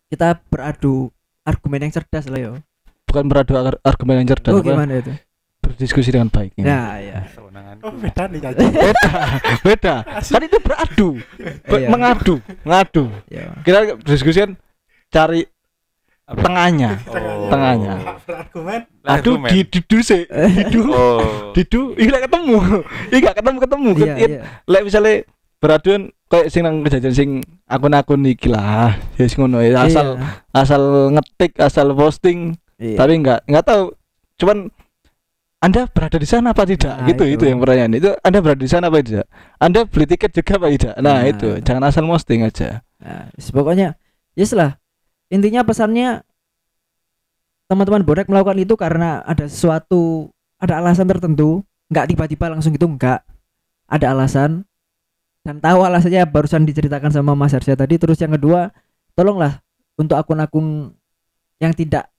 [0.08, 1.10] kita beradu
[1.42, 2.52] argumen yang cerdas lah yo
[3.04, 5.12] bukan beradu ar- argumen yang cerdas oh gimana itu
[5.62, 6.66] berdiskusi dengan baik ini.
[6.66, 7.84] nah ya Kewenanganku.
[7.86, 8.60] Oh, beda nih Caca.
[8.86, 9.12] beda
[9.62, 11.10] beda kan itu beradu
[11.66, 11.88] Be- Iya.
[11.90, 14.52] mengadu ngadu ya kita berdiskusi kan
[15.10, 15.42] cari
[16.32, 16.40] Apa?
[16.42, 17.48] tengahnya Oh.
[17.48, 17.94] Tengahnya.
[18.24, 18.80] Berargumen.
[19.04, 19.50] aduh Argumen.
[19.52, 21.52] di didu sih didu Oh.
[21.52, 22.56] didu ini gak ketemu
[23.10, 24.28] ini gak ketemu ketemu iya iya
[24.64, 25.14] lek misalnya
[25.58, 27.30] beraduan kayak sing nang kejadian sing
[27.68, 30.18] akun-akun iki lah ya sing ngono ya asal
[30.50, 32.96] asal ngetik asal posting iya.
[32.96, 33.94] tapi nggak nggak tahu
[34.40, 34.72] cuman
[35.62, 37.38] anda berada di sana apa tidak Nah, gitu itu.
[37.38, 37.44] itu.
[37.46, 40.96] yang pertanyaan itu anda berada di sana apa tidak anda beli tiket juga apa tidak
[40.98, 41.30] nah, Nah.
[41.30, 43.94] itu jangan asal posting aja Nah, yes, pokoknya
[44.34, 44.81] yes lah.
[45.32, 46.28] Intinya pesannya
[47.72, 50.28] teman-teman bonek melakukan itu karena ada sesuatu,
[50.60, 53.24] ada alasan tertentu, nggak tiba-tiba langsung itu enggak.
[53.88, 54.68] Ada alasan
[55.48, 57.96] dan tahu alasannya barusan diceritakan sama Mas Harsha tadi.
[57.96, 58.76] Terus yang kedua,
[59.16, 59.64] tolonglah
[59.96, 60.92] untuk akun-akun
[61.64, 62.12] yang tidak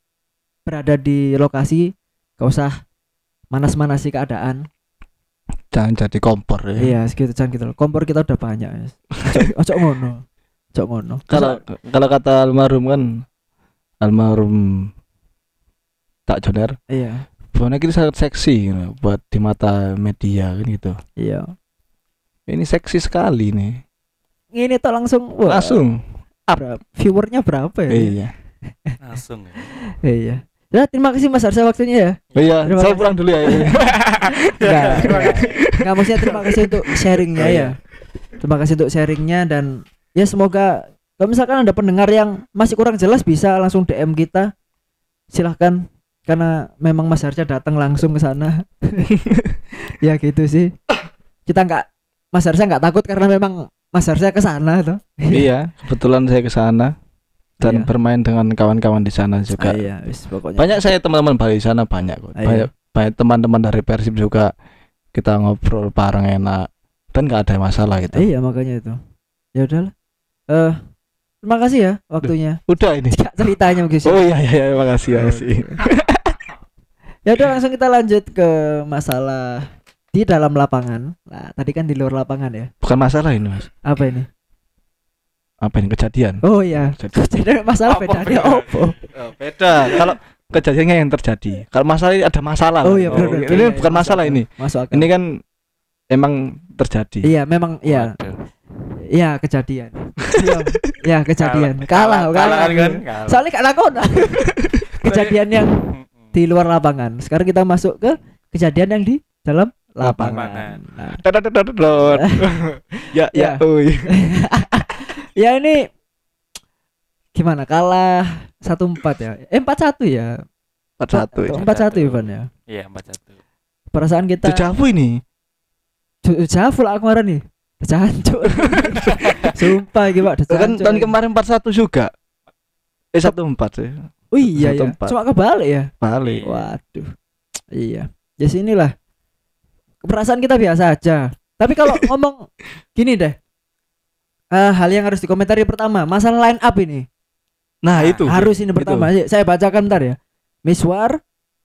[0.64, 1.92] berada di lokasi,
[2.40, 2.72] gak usah
[3.53, 4.70] manas-manasi keadaan.
[5.72, 7.64] jangan jadi kompor ya Iya, segitu jangan gitu.
[7.77, 8.92] Kompor kita udah banyak.
[9.61, 10.32] Ojo ngono.
[10.72, 11.20] Ojo ngono.
[11.22, 13.02] kalau kalau kata almarhum kan
[13.98, 14.88] almarhum
[16.22, 17.28] tak joner iya.
[17.52, 21.44] bonek itu sangat seksi gitu, buat di mata media kan gitu Iya.
[22.44, 23.74] ini seksi sekali nih
[24.50, 26.00] Ini tuh langsung wah, langsung
[26.44, 27.92] berapa- viewernya berapa ya?
[27.92, 28.28] iya
[28.98, 29.52] Langsung ya.
[30.02, 30.37] Iya.
[30.68, 32.11] Ya, terima kasih Mas Arsa waktunya ya.
[32.32, 32.96] Oh iya Terima saya kasih.
[32.96, 33.40] pulang dulu ya
[34.56, 34.85] Enggak.
[35.74, 37.61] Enggak maksudnya terima kasih untuk sharingnya Oh, iya.
[37.61, 37.68] ya.
[38.38, 39.64] Terima kasih untuk sharingnya dan
[40.12, 44.53] ya semoga kalau misalkan ada pendengar yang masih kurang jelas bisa langsung DM kita.
[45.27, 45.87] Silahkan
[46.22, 48.66] karena memang Mas Arsa datang langsung ke sana.
[50.05, 50.75] ya gitu sih.
[51.42, 51.85] Kita nggak
[52.29, 54.98] Mas Arsa nggak takut karena memang Mas Arsa ke sana tuh.
[55.22, 56.96] iya kebetulan saya ke sana
[57.57, 57.87] dan Iya.
[57.87, 60.59] bermain dengan kawan-kawan di sana juga Ah, iya, wis, pokoknya.
[60.59, 64.51] banyak saya teman-teman Bali di sana banyak kok Ah, banyak banyak teman-teman dari Persib juga
[65.14, 66.66] kita ngobrol bareng enak
[67.14, 68.92] dan nggak ada masalah gitu Iya makanya itu.
[69.55, 69.94] Ya udahlah.
[70.44, 70.72] Eh
[71.38, 72.52] terima kasih ya waktunya.
[72.64, 73.98] udah ini Tidak ceritanya mungkin.
[74.05, 75.55] oh iya iya iya makasih makasih
[77.24, 78.48] ya udah langsung kita lanjut ke
[78.85, 79.66] masalah
[80.09, 81.16] di dalam lapangan.
[81.24, 82.66] Nah, tadi kan di luar lapangan ya.
[82.76, 84.22] bukan masalah ini mas Apa ini?
[85.57, 86.90] apa ini kejadian Oh iya.
[86.92, 88.42] Jadi masalah Apa bedanya beda?
[88.52, 88.83] opo?
[89.14, 90.14] Oh, beda kalau
[90.48, 93.24] kejadiannya yang terjadi kalau masalah ini ada masalah Oh iya benar.
[93.24, 93.48] ini, benar.
[93.48, 94.33] ini Iya, bukan masuk masalah akal.
[94.33, 94.94] ini Masuk akal.
[94.94, 95.22] ini kan
[96.07, 96.33] emang
[96.74, 98.18] terjadi Iya, memang iya.
[99.12, 99.90] Iya, kejadian.
[100.40, 100.57] Iya,
[101.05, 101.85] Iya, kejadian.
[101.85, 102.68] Kalah, kalah kalah.
[102.72, 103.27] kan kalah.
[103.29, 103.92] Soalnya gak lakon.
[105.05, 105.66] kejadian yang
[106.31, 107.20] di luar lapangan.
[107.20, 108.16] Sekarang kita masuk ke
[108.48, 110.33] kejadian yang di dalam lapangan.
[110.33, 110.79] Lapangan.
[110.96, 111.12] Nah,
[113.12, 113.61] ya Ya.
[113.61, 113.92] ya uy
[115.37, 115.92] ya ini
[117.31, 118.25] gimana kalah
[118.57, 120.40] satu empat ya eh empat satu ya
[120.96, 121.53] empat satu ya.
[121.57, 123.33] empat satu Ivan ya Iya, empat satu.
[123.88, 125.20] perasaan kita Dejavu ini
[126.25, 127.40] jauh lah aku marah nih
[127.83, 128.42] Jancuk
[129.59, 132.11] Sumpah gitu pak kan tahun kemarin empat satu juga.
[133.12, 133.90] Eh satu empat sih.
[134.33, 134.88] Oh iya ya.
[134.97, 135.83] Cuma kebalik ya?
[136.01, 136.47] Balik.
[136.49, 137.09] Waduh.
[137.68, 138.09] Iya.
[138.40, 138.97] Ya sinilah
[140.03, 141.31] Perasaan kita biasa aja.
[141.55, 142.51] Tapi kalau ngomong
[142.97, 143.35] Gini deh.
[144.53, 147.09] Eh, hal yang harus dikomentari pertama masalah line up ini.
[147.83, 148.29] Nah, itu.
[148.31, 148.79] harus ini Itu.
[148.79, 149.11] pertama.
[149.11, 150.14] Ayo, saya bacakan bentar ya.
[150.62, 151.25] Miswar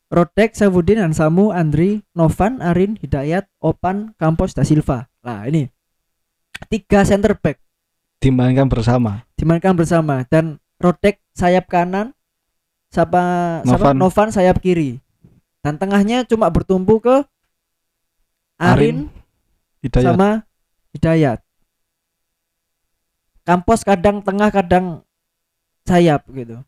[0.09, 5.11] Rodek, Safudin, Ansamu, Andri, Novan, Arin, Hidayat, Opan, Campos, Da Silva.
[5.21, 5.67] Nah ini
[6.65, 7.61] tiga center back
[8.17, 9.21] dimainkan bersama.
[9.37, 12.13] dimainkan bersama dan Rodek sayap kanan,
[12.93, 13.21] siapa
[13.65, 13.95] siapa Novan.
[13.97, 15.01] Novan sayap kiri
[15.65, 17.25] dan tengahnya cuma bertumpu ke
[18.57, 19.09] Arin,
[19.81, 20.05] Hidayat.
[20.05, 20.29] sama
[20.93, 21.39] Hidayat.
[23.45, 25.01] Campos kadang tengah kadang
[25.85, 26.61] sayap gitu.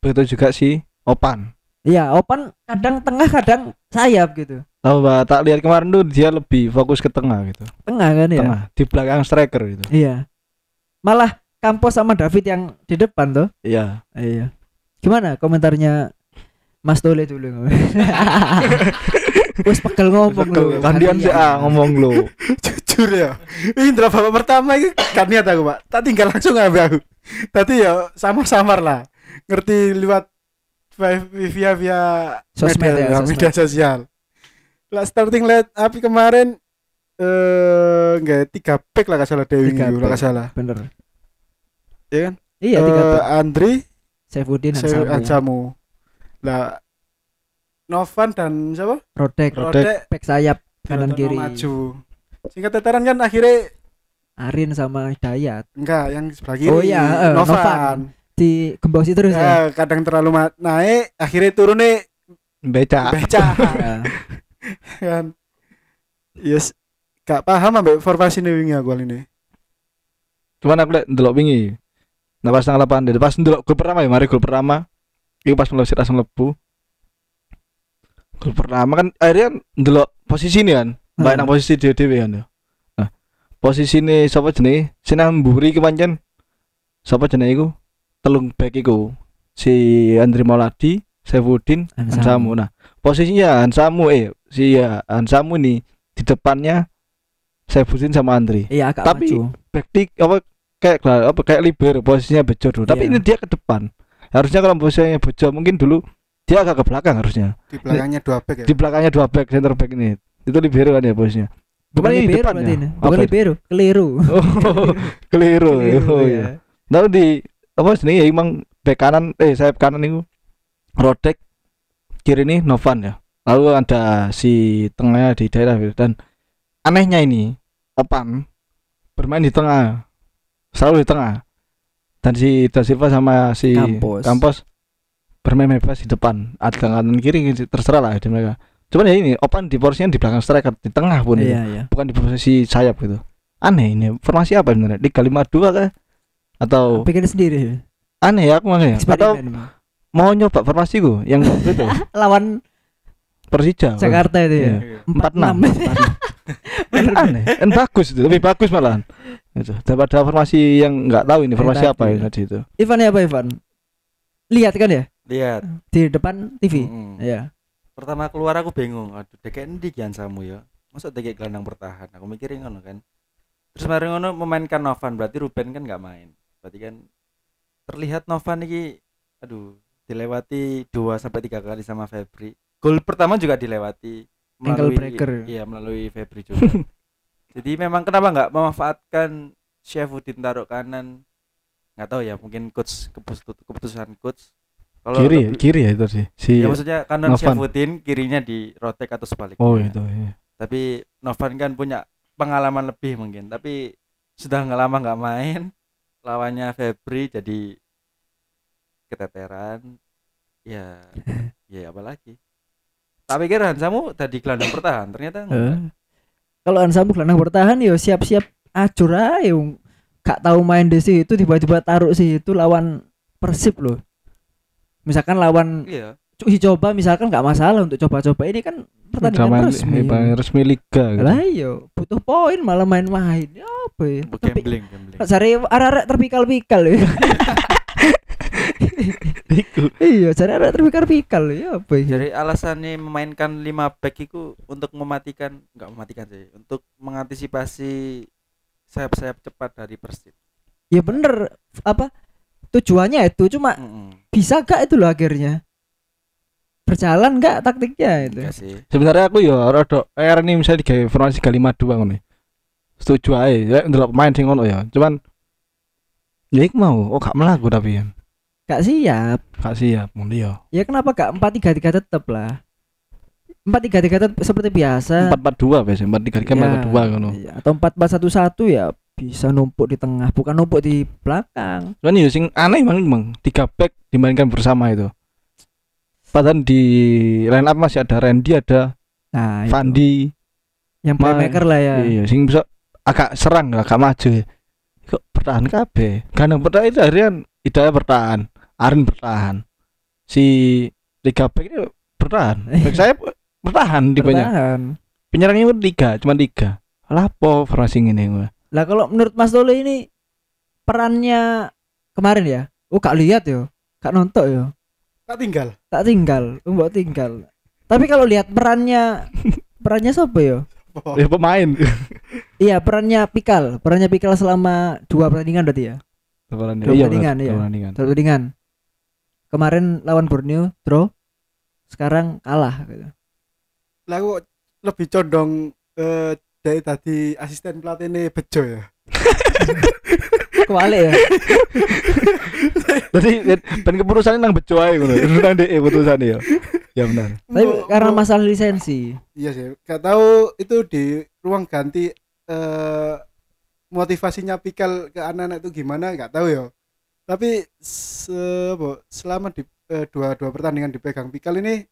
[0.00, 1.52] Begitu juga si Opan.
[1.84, 4.64] Iya, Opan kadang tengah kadang sayap gitu.
[4.84, 7.64] Tahu Mbak, tak lihat kemarin tuh dia lebih fokus ke tengah gitu.
[7.88, 8.40] Tengah kan ya?
[8.44, 9.84] Tengah, di belakang striker gitu.
[9.88, 10.28] Iya.
[11.00, 13.48] Malah Campos sama David yang di depan tuh.
[13.64, 14.04] Iya.
[14.12, 14.52] Iya.
[15.00, 16.12] Gimana komentarnya
[16.84, 17.64] Mas Tole dulu?
[19.64, 20.66] Wes pegel ngomong lu.
[20.84, 22.12] Gantian sih ah ngomong lu.
[22.64, 23.40] Jujur ya.
[23.72, 25.78] Ini adalah babak pertama itu kan niat aku, Pak.
[25.88, 26.98] Tak tinggal langsung ambil aku.
[27.48, 29.00] Tadi ya sama-samar lah.
[29.48, 30.28] Ngerti lewat
[31.00, 32.00] vi- via via
[32.52, 33.28] Sosmed media, ya, sosmed.
[33.32, 33.98] media sosial.
[34.94, 36.54] Lah starting light api kemarin
[37.16, 40.10] eh enggak tiga back lah gak salah Dewi Tiga lah back.
[40.10, 40.46] gak salah.
[40.52, 40.76] Bener.
[42.08, 42.34] Ya kan?
[42.58, 43.24] Iya, tiga Eh, back.
[43.34, 43.72] Andri,
[44.26, 45.02] Saifuddin dan Sew- Samu.
[45.04, 45.12] ya.
[45.12, 45.58] Ansamu.
[46.40, 46.64] Lah
[47.84, 48.96] Novan dan siapa?
[49.12, 50.08] Rodek, Rodek.
[50.08, 51.34] back sayap kanan kiri.
[51.34, 51.98] maju.
[52.46, 53.68] Singkat teteran kan akhirnya
[54.36, 56.68] Arin sama Hidayat enggak yang sebelah kiri.
[56.68, 57.54] Oh iya, eh, Novan.
[57.54, 57.98] Novan.
[58.32, 59.38] di gembosi terus ya.
[59.38, 62.02] Ya, kadang terlalu naik, akhirnya turun nih
[62.60, 63.12] Beca.
[63.12, 63.42] beca.
[65.02, 65.34] kan.
[66.34, 66.74] Yes,
[67.22, 69.22] gak paham ambek formasi ini wingi aku ini.
[70.58, 71.76] Cuman aku liat ndelok wingi.
[72.40, 73.20] Nah pas tanggal 8 deh.
[73.20, 74.88] Pas ndelok gol pertama ya, mari gol pertama.
[75.44, 76.46] Iku pas mlebu langsung lebu.
[78.40, 80.88] Gol pertama kan akhirnya kan ndelok posisi ini kan.
[81.14, 81.38] Mbak Hmm.
[81.38, 82.30] nang posisi dhewe-dhewe kan.
[82.34, 82.42] ya.
[82.98, 83.08] Nah,
[83.62, 84.98] posisi ini sapa jenenge?
[85.00, 86.18] Sinang mburi ki pancen.
[87.06, 87.66] Sapa jenenge iku?
[88.18, 89.14] Telung back iku.
[89.54, 89.70] Si
[90.18, 91.86] Andri Mauladi, Saifuddin.
[91.94, 92.58] Ansamu.
[92.58, 92.74] Nah,
[93.04, 95.84] posisinya Ansamu eh si ya Ansamu nih
[96.16, 96.88] di depannya
[97.64, 98.64] Saifuddin sama Andri.
[98.68, 99.40] Iya, agak Tapi- maju.
[99.72, 100.36] Back di apa
[100.78, 102.84] kayak apa kayak libero posisinya bejo dulu.
[102.84, 103.10] Tapi Iya.
[103.12, 103.88] ini dia ke depan.
[104.30, 106.00] Harusnya kalau posisinya bejo mungkin dulu
[106.44, 107.56] dia agak ke belakang harusnya.
[107.68, 108.66] Di belakangnya dua back ya.
[108.68, 110.16] Di belakangnya dua back center back ini.
[110.44, 111.48] Itu libero kan ya posisinya.
[111.88, 112.54] Bukan Cuman ini libero depannya.
[112.58, 112.88] berarti ini.
[113.00, 113.22] Bukan Apa?
[113.24, 114.08] libero, keliru.
[114.20, 114.44] Oh,
[115.32, 115.72] keliru.
[115.78, 116.28] Keliru, Oh, ya.
[116.28, 116.44] iya.
[116.92, 117.24] Lalu di
[117.74, 118.48] apa sini ya emang
[118.84, 120.20] back kanan eh sayap kanan itu
[120.94, 121.40] Rodek
[122.24, 123.12] kiri ini Novan ya.
[123.44, 125.92] Lalu ada si tengahnya di daerah gitu.
[125.92, 126.16] dan
[126.80, 127.52] anehnya ini
[127.94, 128.48] Opan
[129.12, 130.08] bermain di tengah
[130.72, 131.44] selalu di tengah
[132.18, 134.24] dan si Da Silva sama si Campos.
[134.24, 134.56] Campos
[135.44, 138.56] bermain bebas di depan ada kanan kiri terserah lah di mereka
[138.88, 141.82] cuman ya ini Opan di porsinya di belakang striker di tengah pun itu Iya, iya.
[141.92, 143.20] bukan di posisi sayap gitu
[143.60, 145.88] aneh ini formasi apa sebenarnya Liga 52 kah
[146.64, 147.76] atau Bikin sendiri.
[148.24, 149.36] aneh ya aku makanya atau.
[150.14, 151.84] Mau nyoba formasi gue yang itu
[152.20, 152.62] lawan
[153.50, 154.74] Persija Jakarta itu ya.
[154.78, 154.98] Iya.
[155.04, 155.56] Empat empat enam
[156.94, 159.02] kan aneh kan bagus itu lebih bagus malahan
[159.56, 163.20] itu daripada formasi yang nggak tahu ini formasi apa yang tadi itu Ivan ya apa
[163.20, 163.46] Ivan?
[164.52, 165.62] Lihat kan ya Lihat.
[165.88, 166.84] di depan TV.
[166.84, 167.16] Mm-mm.
[167.16, 167.48] Iya.
[167.96, 169.16] Pertama keluar aku bingung.
[169.16, 170.60] Aduh, deket endi kian samu ya.
[170.92, 172.12] Masa deket gelandang bertahan.
[172.12, 173.00] Aku mikirin ngono kan.
[173.72, 176.28] Terus mari ngono memainkan Novan berarti Ruben kan nggak main.
[176.60, 176.94] Berarti kan
[177.88, 179.00] terlihat Novan ini
[179.40, 182.52] aduh dilewati 2 sampai tiga kali sama Febri.
[182.78, 184.24] Gol pertama juga dilewati
[184.60, 185.44] Ankle breaker.
[185.44, 186.60] Iya, melalui Febri juga.
[187.54, 191.22] Jadi memang kenapa nggak memanfaatkan Syafuddin taruh kanan?
[191.94, 194.50] Nggak tahu ya, mungkin coach keputus- keputusan coach.
[195.04, 197.40] Kalau kiri ya lebih- kiri ya itu sih si Ya maksudnya kanan Novan.
[197.44, 199.60] Syafuddin, kirinya di Rotek atau sebaliknya.
[199.60, 200.32] oh itu iya.
[200.56, 201.98] Tapi Novan kan punya
[202.34, 203.92] pengalaman lebih mungkin, tapi
[204.34, 205.62] sudah nggak lama nggak main.
[206.24, 207.76] Lawannya Febri jadi
[209.08, 209.80] keteteran.
[210.64, 211.04] Ya,
[211.72, 212.40] ya apa lagi?
[213.24, 215.92] Tak pikir Hansamu tadi gelandang bertahan, ternyata enggak.
[216.60, 219.52] Kalau Ansamu gelandang bertahan yo siap-siap acur aja.
[219.52, 219.76] Wong.
[220.24, 223.04] Gak tahu main di situ tiba-tiba taruh situ lawan
[223.36, 224.00] Persib loh.
[225.04, 226.16] Misalkan lawan Iya.
[226.40, 230.00] uji coba misalkan nggak masalah untuk coba-coba ini kan pertandingan resmi.
[230.00, 231.24] resmi resmi liga gitu.
[231.24, 233.48] Lah iya, butuh poin malah main-main.
[233.52, 234.24] Ya apa ya?
[234.28, 235.18] Tapi Gambling, gambling.
[235.20, 236.96] cari arek-arek terpikal-pikal ya.
[240.00, 242.04] iya, cari arek terpikal-pikal ya apa ya?
[242.16, 248.24] Jadi alasannya memainkan 5 back itu untuk mematikan enggak mematikan sih, untuk mengantisipasi
[248.88, 250.34] sayap-sayap cepat dari Persib.
[250.88, 252.12] Ya bener apa
[252.70, 254.14] tujuannya itu cuma Mm-mm.
[254.30, 255.62] bisa gak itu loh akhirnya
[256.84, 258.74] berjalan gak taktiknya itu Enggak sih.
[258.92, 262.16] sebenarnya aku ya rada er nih misalnya di formasi 552 ngono.
[263.00, 265.18] setuju aja ya ndelok pemain sing ngono ya cuman
[266.54, 268.04] ya iku mau oh gak melaku tapi ya
[268.64, 269.38] Gak siap.
[269.54, 272.64] gak siap ngono ya Ya kenapa gak empat tiga tiga tetep lah.
[273.62, 275.28] Empat tiga tiga tetep seperti biasa.
[275.28, 277.50] empat empat dua biasa empat tiga tiga Ya, empat dua ngono iya.
[277.54, 281.94] Atau empat empat satu satu ya bisa numpuk di tengah, bukan numpuk di belakang.
[281.96, 285.06] cuman ya sing aneh emang emang tiga back dimainkan bersama itu
[286.26, 286.82] padahal di
[287.46, 288.98] line up masih ada Randy ada
[289.30, 289.66] Nah.
[289.66, 290.30] Fandi
[291.00, 291.94] yang Ma- playmaker lah ya.
[292.02, 292.66] iya sing bisa
[293.02, 294.42] agak serang agak maju
[295.04, 298.40] kok bertahan kabeh kadang bertahan itu harian Hidayah bertahan
[298.74, 299.62] Arin bertahan
[300.24, 300.44] si
[301.20, 301.86] tiga back ini
[302.18, 303.12] bertahan back saya
[303.64, 304.80] bertahan di banyak Bertahan.
[305.30, 306.80] penyerangnya pun tiga cuma tiga
[307.12, 309.96] lapo formasi ini gue Lah kalau menurut Mas Dole ini
[310.82, 311.70] perannya
[312.10, 312.62] kemarin ya?
[312.90, 313.70] Oh gak lihat yo,
[314.02, 314.64] gak nonton yo,
[315.26, 317.46] tak tinggal tak tinggal, mbok tinggal.
[317.86, 319.30] Tapi kalau lihat perannya
[319.84, 320.58] perannya siapa yo?
[320.94, 321.74] oh, ya pemain
[322.64, 325.96] Iya perannya Pikal, perannya Pikal selama dua pertandingan berarti ya?
[326.50, 327.50] Dua pertandingan, iya.
[327.50, 327.92] dua pertandingan.
[327.94, 328.42] Dua pertandingan.
[329.54, 331.06] Kemarin lawan Borneo draw,
[331.86, 332.82] sekarang kalah.
[332.84, 333.06] Gitu.
[334.04, 334.40] lah kok
[334.82, 335.50] lebih condong
[335.94, 338.82] eh dari tadi asisten pelatih ini bejo ya
[340.66, 341.12] Kebalik ya.
[343.14, 343.30] Jadi
[343.80, 345.14] dan keputusannya nang bejo ae ngono.
[345.40, 346.38] Nang dhek keputusannya ya.
[346.92, 347.28] Ya benar.
[347.42, 349.14] Tapi Mbok- karena mbok- masalah lisensi.
[349.34, 351.04] iya sih gak tahu itu di
[351.40, 352.10] ruang ganti
[352.44, 353.14] eh
[353.88, 356.62] motivasinya Pikal ke anak-anak itu gimana nggak tahu ya
[357.24, 358.36] tapi se
[358.70, 361.84] apa, selama di eh, dua dua pertandingan dipegang Pikal ini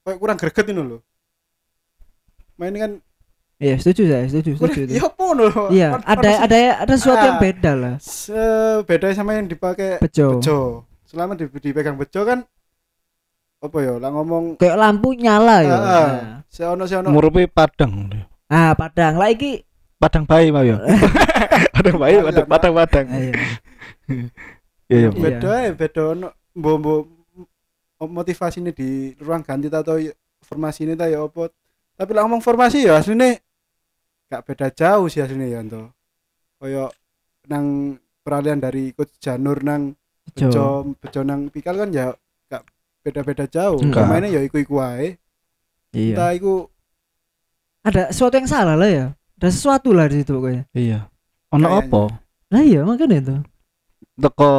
[0.00, 1.00] kayak kurang greget ini loh
[2.56, 2.92] main kan
[3.56, 4.80] Iya setuju saya, setuju, setuju.
[4.82, 4.92] itu.
[4.94, 7.42] ya apa loh Iya, Kon- ada ada ada sesuatu yang Ah.
[7.42, 7.94] beda lah.
[8.00, 10.40] se- beda sama yang dipakai Bejo.
[10.40, 10.58] bejo
[11.04, 12.40] selama di, dipegang bejo kan
[13.60, 15.76] apa ya lah ngomong Kayak lampu nyala ya.
[15.76, 16.10] Ah, ah.
[16.48, 18.08] seono seono Murupe Padang.
[18.48, 19.14] Ah, padang.
[19.14, 19.60] Lah iki
[19.94, 20.80] Padang bayi mah ya.
[21.76, 23.06] Padang bayi, padang padang padang.
[24.90, 25.10] Iya, iya.
[25.14, 27.02] Beda ya beda ono mbok mbok
[28.10, 31.52] motivasi ini di ruang ganti atau y- formasi ini ta ya apa
[31.94, 33.36] tapi lah ngomong formasi ya aslinya
[34.26, 35.92] gak beda jauh sih aslinya ya ento
[36.56, 36.88] koyo
[37.46, 39.94] nang peralihan dari coach Janur nang
[40.30, 40.96] Bejo.
[40.96, 42.14] bejo nang pikal kan ya
[42.46, 42.62] gak
[43.02, 44.06] beda-beda jauh Enggak.
[44.06, 45.18] pemainnya ya iku-iku wae
[45.90, 46.14] Iya.
[46.14, 46.54] entah iku
[47.80, 49.06] Ada sesuatu yang salah lah ya.
[49.40, 50.68] Ada sesuatu lah di situ pokoknya.
[50.70, 51.08] Iya.
[51.50, 52.12] Ono apa?
[52.52, 53.36] Lah iya makanya itu.
[54.16, 54.52] Teko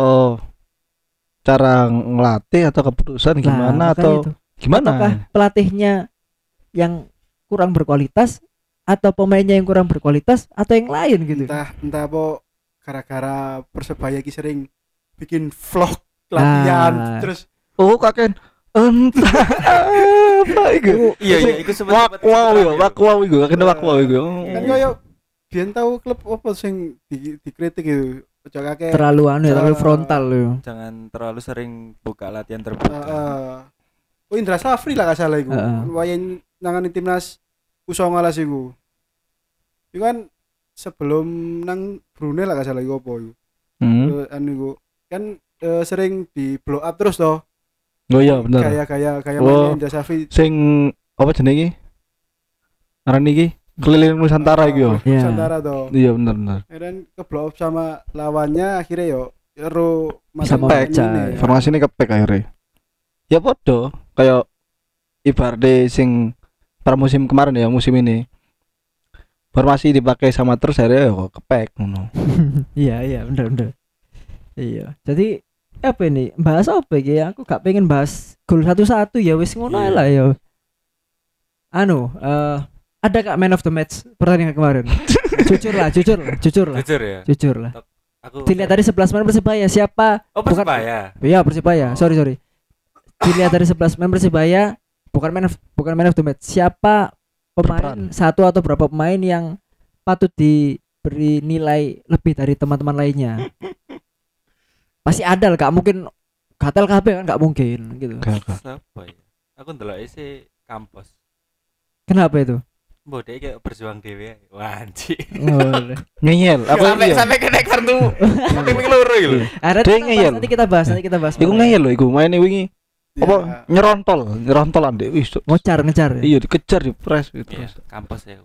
[1.42, 4.30] cara ngelatih atau keputusan Nah, gimana makanya atau itu.
[4.58, 4.90] gimana?
[4.92, 5.94] Apakah pelatihnya
[6.72, 7.10] yang
[7.46, 8.40] kurang berkualitas
[8.84, 11.44] atau pemainnya yang kurang berkualitas atau yang lain gitu.
[11.46, 12.24] entah entah apa
[12.82, 13.38] gara-gara
[13.70, 14.60] persebaya ki sering
[15.16, 15.94] bikin vlog
[16.28, 17.20] latihan Nah.
[17.20, 18.38] terus Oh, kakek
[18.72, 19.42] entah
[20.42, 21.14] apa iku?
[21.18, 24.20] Iya iya iku sempat wow yo, wak wow iku, kakek wak wow iku.
[24.48, 24.90] kan koyo
[25.48, 30.24] biyen tahu klub apa sing di, dikritik itu ojo kakek Terlalu anu ya, terlalu frontal
[30.28, 30.50] ya.
[30.64, 32.98] Jangan terlalu sering buka latihan Uh, terbuka.
[34.28, 35.52] oh Indra Safri lah gak salah iku.
[35.52, 35.80] Heeh.
[35.92, 36.22] Wayan
[36.58, 37.38] nangani timnas
[37.86, 38.10] U19
[38.42, 38.62] iku.
[39.92, 40.18] Iku kan
[40.72, 41.28] sebelum
[41.62, 41.80] nang
[42.12, 43.32] Brunei lah gak salah iku apa iku.
[43.82, 44.06] Hmm.
[44.24, 44.70] Eh, anu iku
[45.06, 47.44] kan eh, sering di blow up terus toh.
[48.10, 48.60] Oh iya bener.
[48.60, 49.46] Gaya-gaya gaya Oh.
[49.46, 50.26] mainnya Indra Safri.
[50.28, 50.54] Sing
[51.14, 51.70] apa jenenge iki?
[53.02, 55.00] Aran iki keliling Nusantara iki yo.
[55.06, 55.24] Iya.
[55.24, 55.88] Nusantara toh.
[55.94, 56.60] Iya bener bener.
[56.68, 59.24] Dan ke blow up sama lawannya akhirnya yo
[59.56, 61.24] ero Bisa membaca, ini, ya.
[61.28, 61.32] ya.
[61.36, 62.42] Informasi ini kepek akhirnya.
[63.32, 64.48] Ya podo kayak
[65.24, 66.36] ibaratnya sing
[66.84, 68.28] pramusim kemarin ya musim ini.
[69.52, 72.08] Formasi dipakai sama terus akhirnya ya kok kepek ngono.
[72.80, 73.70] iya iya bener bener
[74.56, 75.40] iya jadi
[75.82, 79.80] apa ini bahas apa iki aku gak pengen bahas gol satu satu ya wis ngono
[79.80, 79.96] ae Iya.
[79.96, 80.24] lah ya
[81.72, 82.58] anu eh
[83.02, 84.86] ada kak man of the match pertandingan kemarin
[85.50, 87.20] jujur lah jujur lah jujur lah Jujur ya.
[87.26, 87.74] jujur lah
[88.22, 91.18] Aku dilihat dari 11 main persebaya siapa Oh bukan- Persebaya.
[91.18, 91.98] ya persebaya Oh.
[91.98, 92.36] sorry sorry
[93.20, 94.78] dilihat dari 11 main persebaya
[95.10, 97.10] bukan man of bukan man of the match siapa
[97.52, 98.00] pemain Berperan.
[98.10, 99.58] satu atau berapa pemain yang
[100.02, 103.50] patut diberi nilai lebih dari teman-teman lainnya
[105.04, 106.06] pasti ada lah gak mungkin
[106.56, 108.58] gatel kabeh kan gak mungkin gitu Gak gak.
[108.60, 109.18] Siapa ya?
[109.58, 111.14] Aku ndelok isi kampus.
[112.04, 112.58] kenapa itu
[113.02, 114.38] Mbok dek kayak berjuang dewe.
[114.54, 115.18] Wah, anjir.
[115.50, 116.62] oh, Ngeyel.
[116.70, 117.18] Aku Sampai iya.
[117.18, 117.98] sampai kena kartu.
[118.54, 119.38] Sampai loro iki lho.
[119.42, 120.32] Kita bahas, ngeyel.
[120.38, 122.70] nanti kita bahas nanti kita bahas Iku ngeyel loh iku maine wingi.
[123.18, 125.10] Ya, Apa nyerontol, nyerontolan deh.
[125.10, 125.34] Wis.
[125.50, 126.24] ngocar ngecar ya?
[126.24, 127.50] Iya dikejar di press gitu.
[127.58, 128.38] Iya, kampus ya.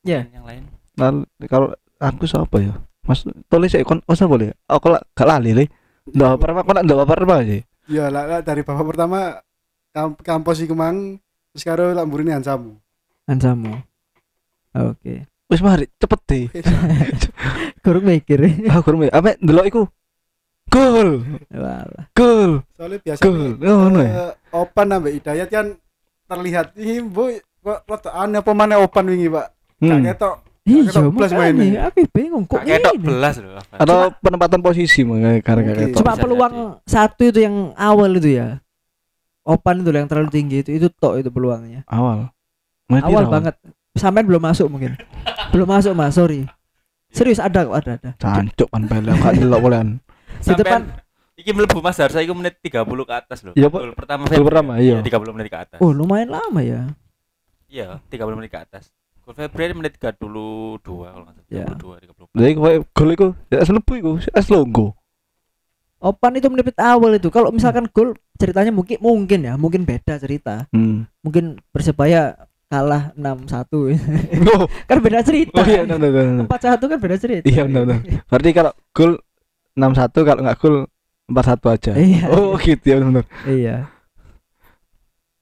[0.00, 0.20] Iya.
[0.32, 0.62] Yang lain.
[0.96, 1.10] Nah,
[1.44, 1.68] kalau
[2.00, 2.72] aku siapa ya?
[3.04, 3.20] Mas
[3.52, 4.56] tulis saya kon oh siapa boleh?
[4.64, 5.64] Aku lah gak lali le.
[6.08, 7.60] Ndak apa apa ndak apa apa sih.
[7.92, 9.44] Ya lah lah, dari babak pertama
[9.92, 11.20] kamp kampus iku mang
[11.52, 12.80] terus karo lak mburine Hansamu.
[13.28, 13.76] Ansamu
[14.72, 15.14] oke.
[15.48, 15.88] Wis mari.
[15.96, 16.44] Cepet deh.
[17.84, 18.36] Kurang mikir.
[18.72, 19.36] ah kurang ya apa?
[19.40, 19.82] Ndelok iku.
[20.68, 21.24] Gol.
[21.48, 22.04] Walah.
[22.04, 22.52] Eh, gol.
[22.76, 23.56] Soalnya biasa gol.
[23.64, 24.36] oh no ya?
[24.52, 25.66] opan ambek hidayat kan
[26.28, 27.32] terlihat ini bu
[27.64, 29.46] kok rada aneh apa mana opan wingi pak?
[29.80, 30.04] Hmm.
[30.04, 30.36] ketok.
[30.68, 31.32] Iya, mainnya.
[31.32, 33.04] makanya aku bingung kok Kok ketok ini.
[33.08, 33.56] belas loh.
[33.72, 35.40] Atau penempatan posisi mungkin.
[35.40, 36.54] karena kayak Cuma peluang
[36.84, 38.60] satu itu yang awal itu ya.
[39.48, 41.88] Opan itu yang terlalu tinggi itu itu tok itu peluangnya.
[41.88, 42.28] awal
[42.88, 43.54] Main awal banget.
[43.96, 44.96] Sampai belum masuk mungkin.
[45.52, 46.44] belum masuk Mas, sorry.
[47.08, 48.10] Serius ada kok ada ada.
[48.20, 49.96] cancuk pan pele gak delok bolehan
[50.44, 50.84] Di depan
[51.38, 53.54] Iki mlebu Mas harusnya iku menit 30 ke atas loh.
[53.54, 53.78] Iya, Pak.
[53.78, 54.98] Gol pertama Gol pertama, iya.
[54.98, 55.78] 30 menit ke atas.
[55.78, 56.90] Oh, lumayan lama ya.
[57.70, 58.90] Iya, 30 menit ke atas.
[59.22, 61.46] Gol Februari menit 32 kalau nggak salah.
[61.46, 61.64] Ya.
[61.70, 62.34] 32 30.
[62.34, 62.52] jadi
[62.90, 64.98] gol iku ya es lebu iku es logo
[65.98, 67.26] Opan itu menit awal itu.
[67.26, 70.70] Kalau misalkan gol ceritanya mungkin mungkin ya, mungkin beda cerita.
[70.70, 72.38] hmm Mungkin Persebaya
[72.68, 73.48] kalah 6-1.
[74.46, 75.56] oh kan beda cerita.
[75.56, 76.44] oh iya benar benar benar.
[76.76, 77.44] 4-1 kan beda cerita.
[77.44, 78.00] Iya, benar, benar.
[78.28, 79.12] berarti kalau gol
[79.72, 80.76] 6-1 kalau nggak gol
[81.26, 82.22] 4-1 aja Iya.
[82.28, 83.76] oh gitu ya benar Iya.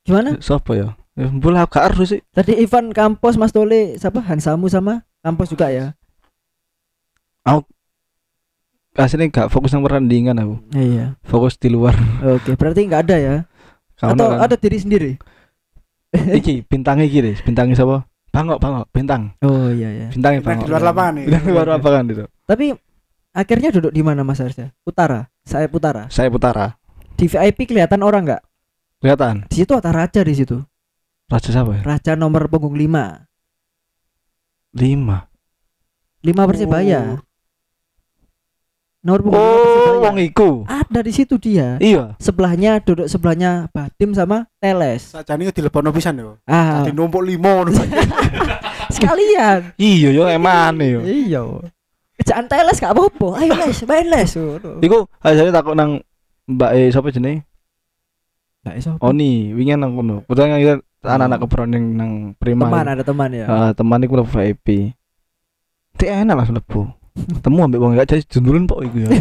[0.02, 0.38] Gimana?
[0.38, 4.20] siapa ya ya bola gak harus sih Tadi Ivan Campos, Mas Tole, siapa?
[4.20, 5.98] Hansamu sama Campos juga ya.
[8.96, 11.20] aslinya gak fokus sama pertandingan aku Iya.
[11.20, 11.92] fokus di luar
[12.24, 13.34] Oke, berarti nggak ada ya?
[13.94, 15.12] Karena Atau kan- ada diri sendiri?
[16.40, 20.06] iki bintangnya iki deh bintangnya siapa bangok bangok bintang Oh iya ya.
[20.12, 22.66] bintangnya bangok di luar lapangan nih bintang di luar lapangan itu Tapi
[23.32, 24.72] akhirnya duduk di mana Mas Arsya?
[24.82, 26.08] Utara, saya utara.
[26.08, 26.76] saya putara
[27.16, 28.42] Di VIP kelihatan orang nggak?
[29.00, 30.56] kelihatan Di situ ada raja di situ.
[31.26, 32.80] raja siapa ya Raja nomor punggung 5.
[34.76, 35.18] lima
[36.22, 37.20] 5 Persebaya.
[39.06, 40.02] Nomor punggung lima oh Persebaya.
[40.02, 41.78] wong iku Ada di situ dia.
[41.78, 45.14] iya Sebelahnya duduk sebelahnya Badim sama Teles.
[45.14, 47.62] sakjane dilepono pisan yo Ah, Dadi numpuk limo
[48.88, 49.74] sekalian.
[49.76, 51.42] iya yo emane yo Iya.
[52.18, 53.28] Jangan Teles gak apa-apa.
[53.38, 54.30] Ayo les, main les.
[54.80, 56.02] Iku aja takut nang
[56.44, 57.46] mbak e siapa jenenge
[58.62, 58.90] Nggak iso.
[58.98, 63.46] Oni wingi nang kono padahal kita anak-anak keberon yang nang prima teman ada teman ya.
[63.46, 64.90] Ah, teman iku VIP
[65.94, 66.90] Dia enak lah mlebu
[67.40, 69.10] temu ambek wong gak jadi jundulun pok iku ya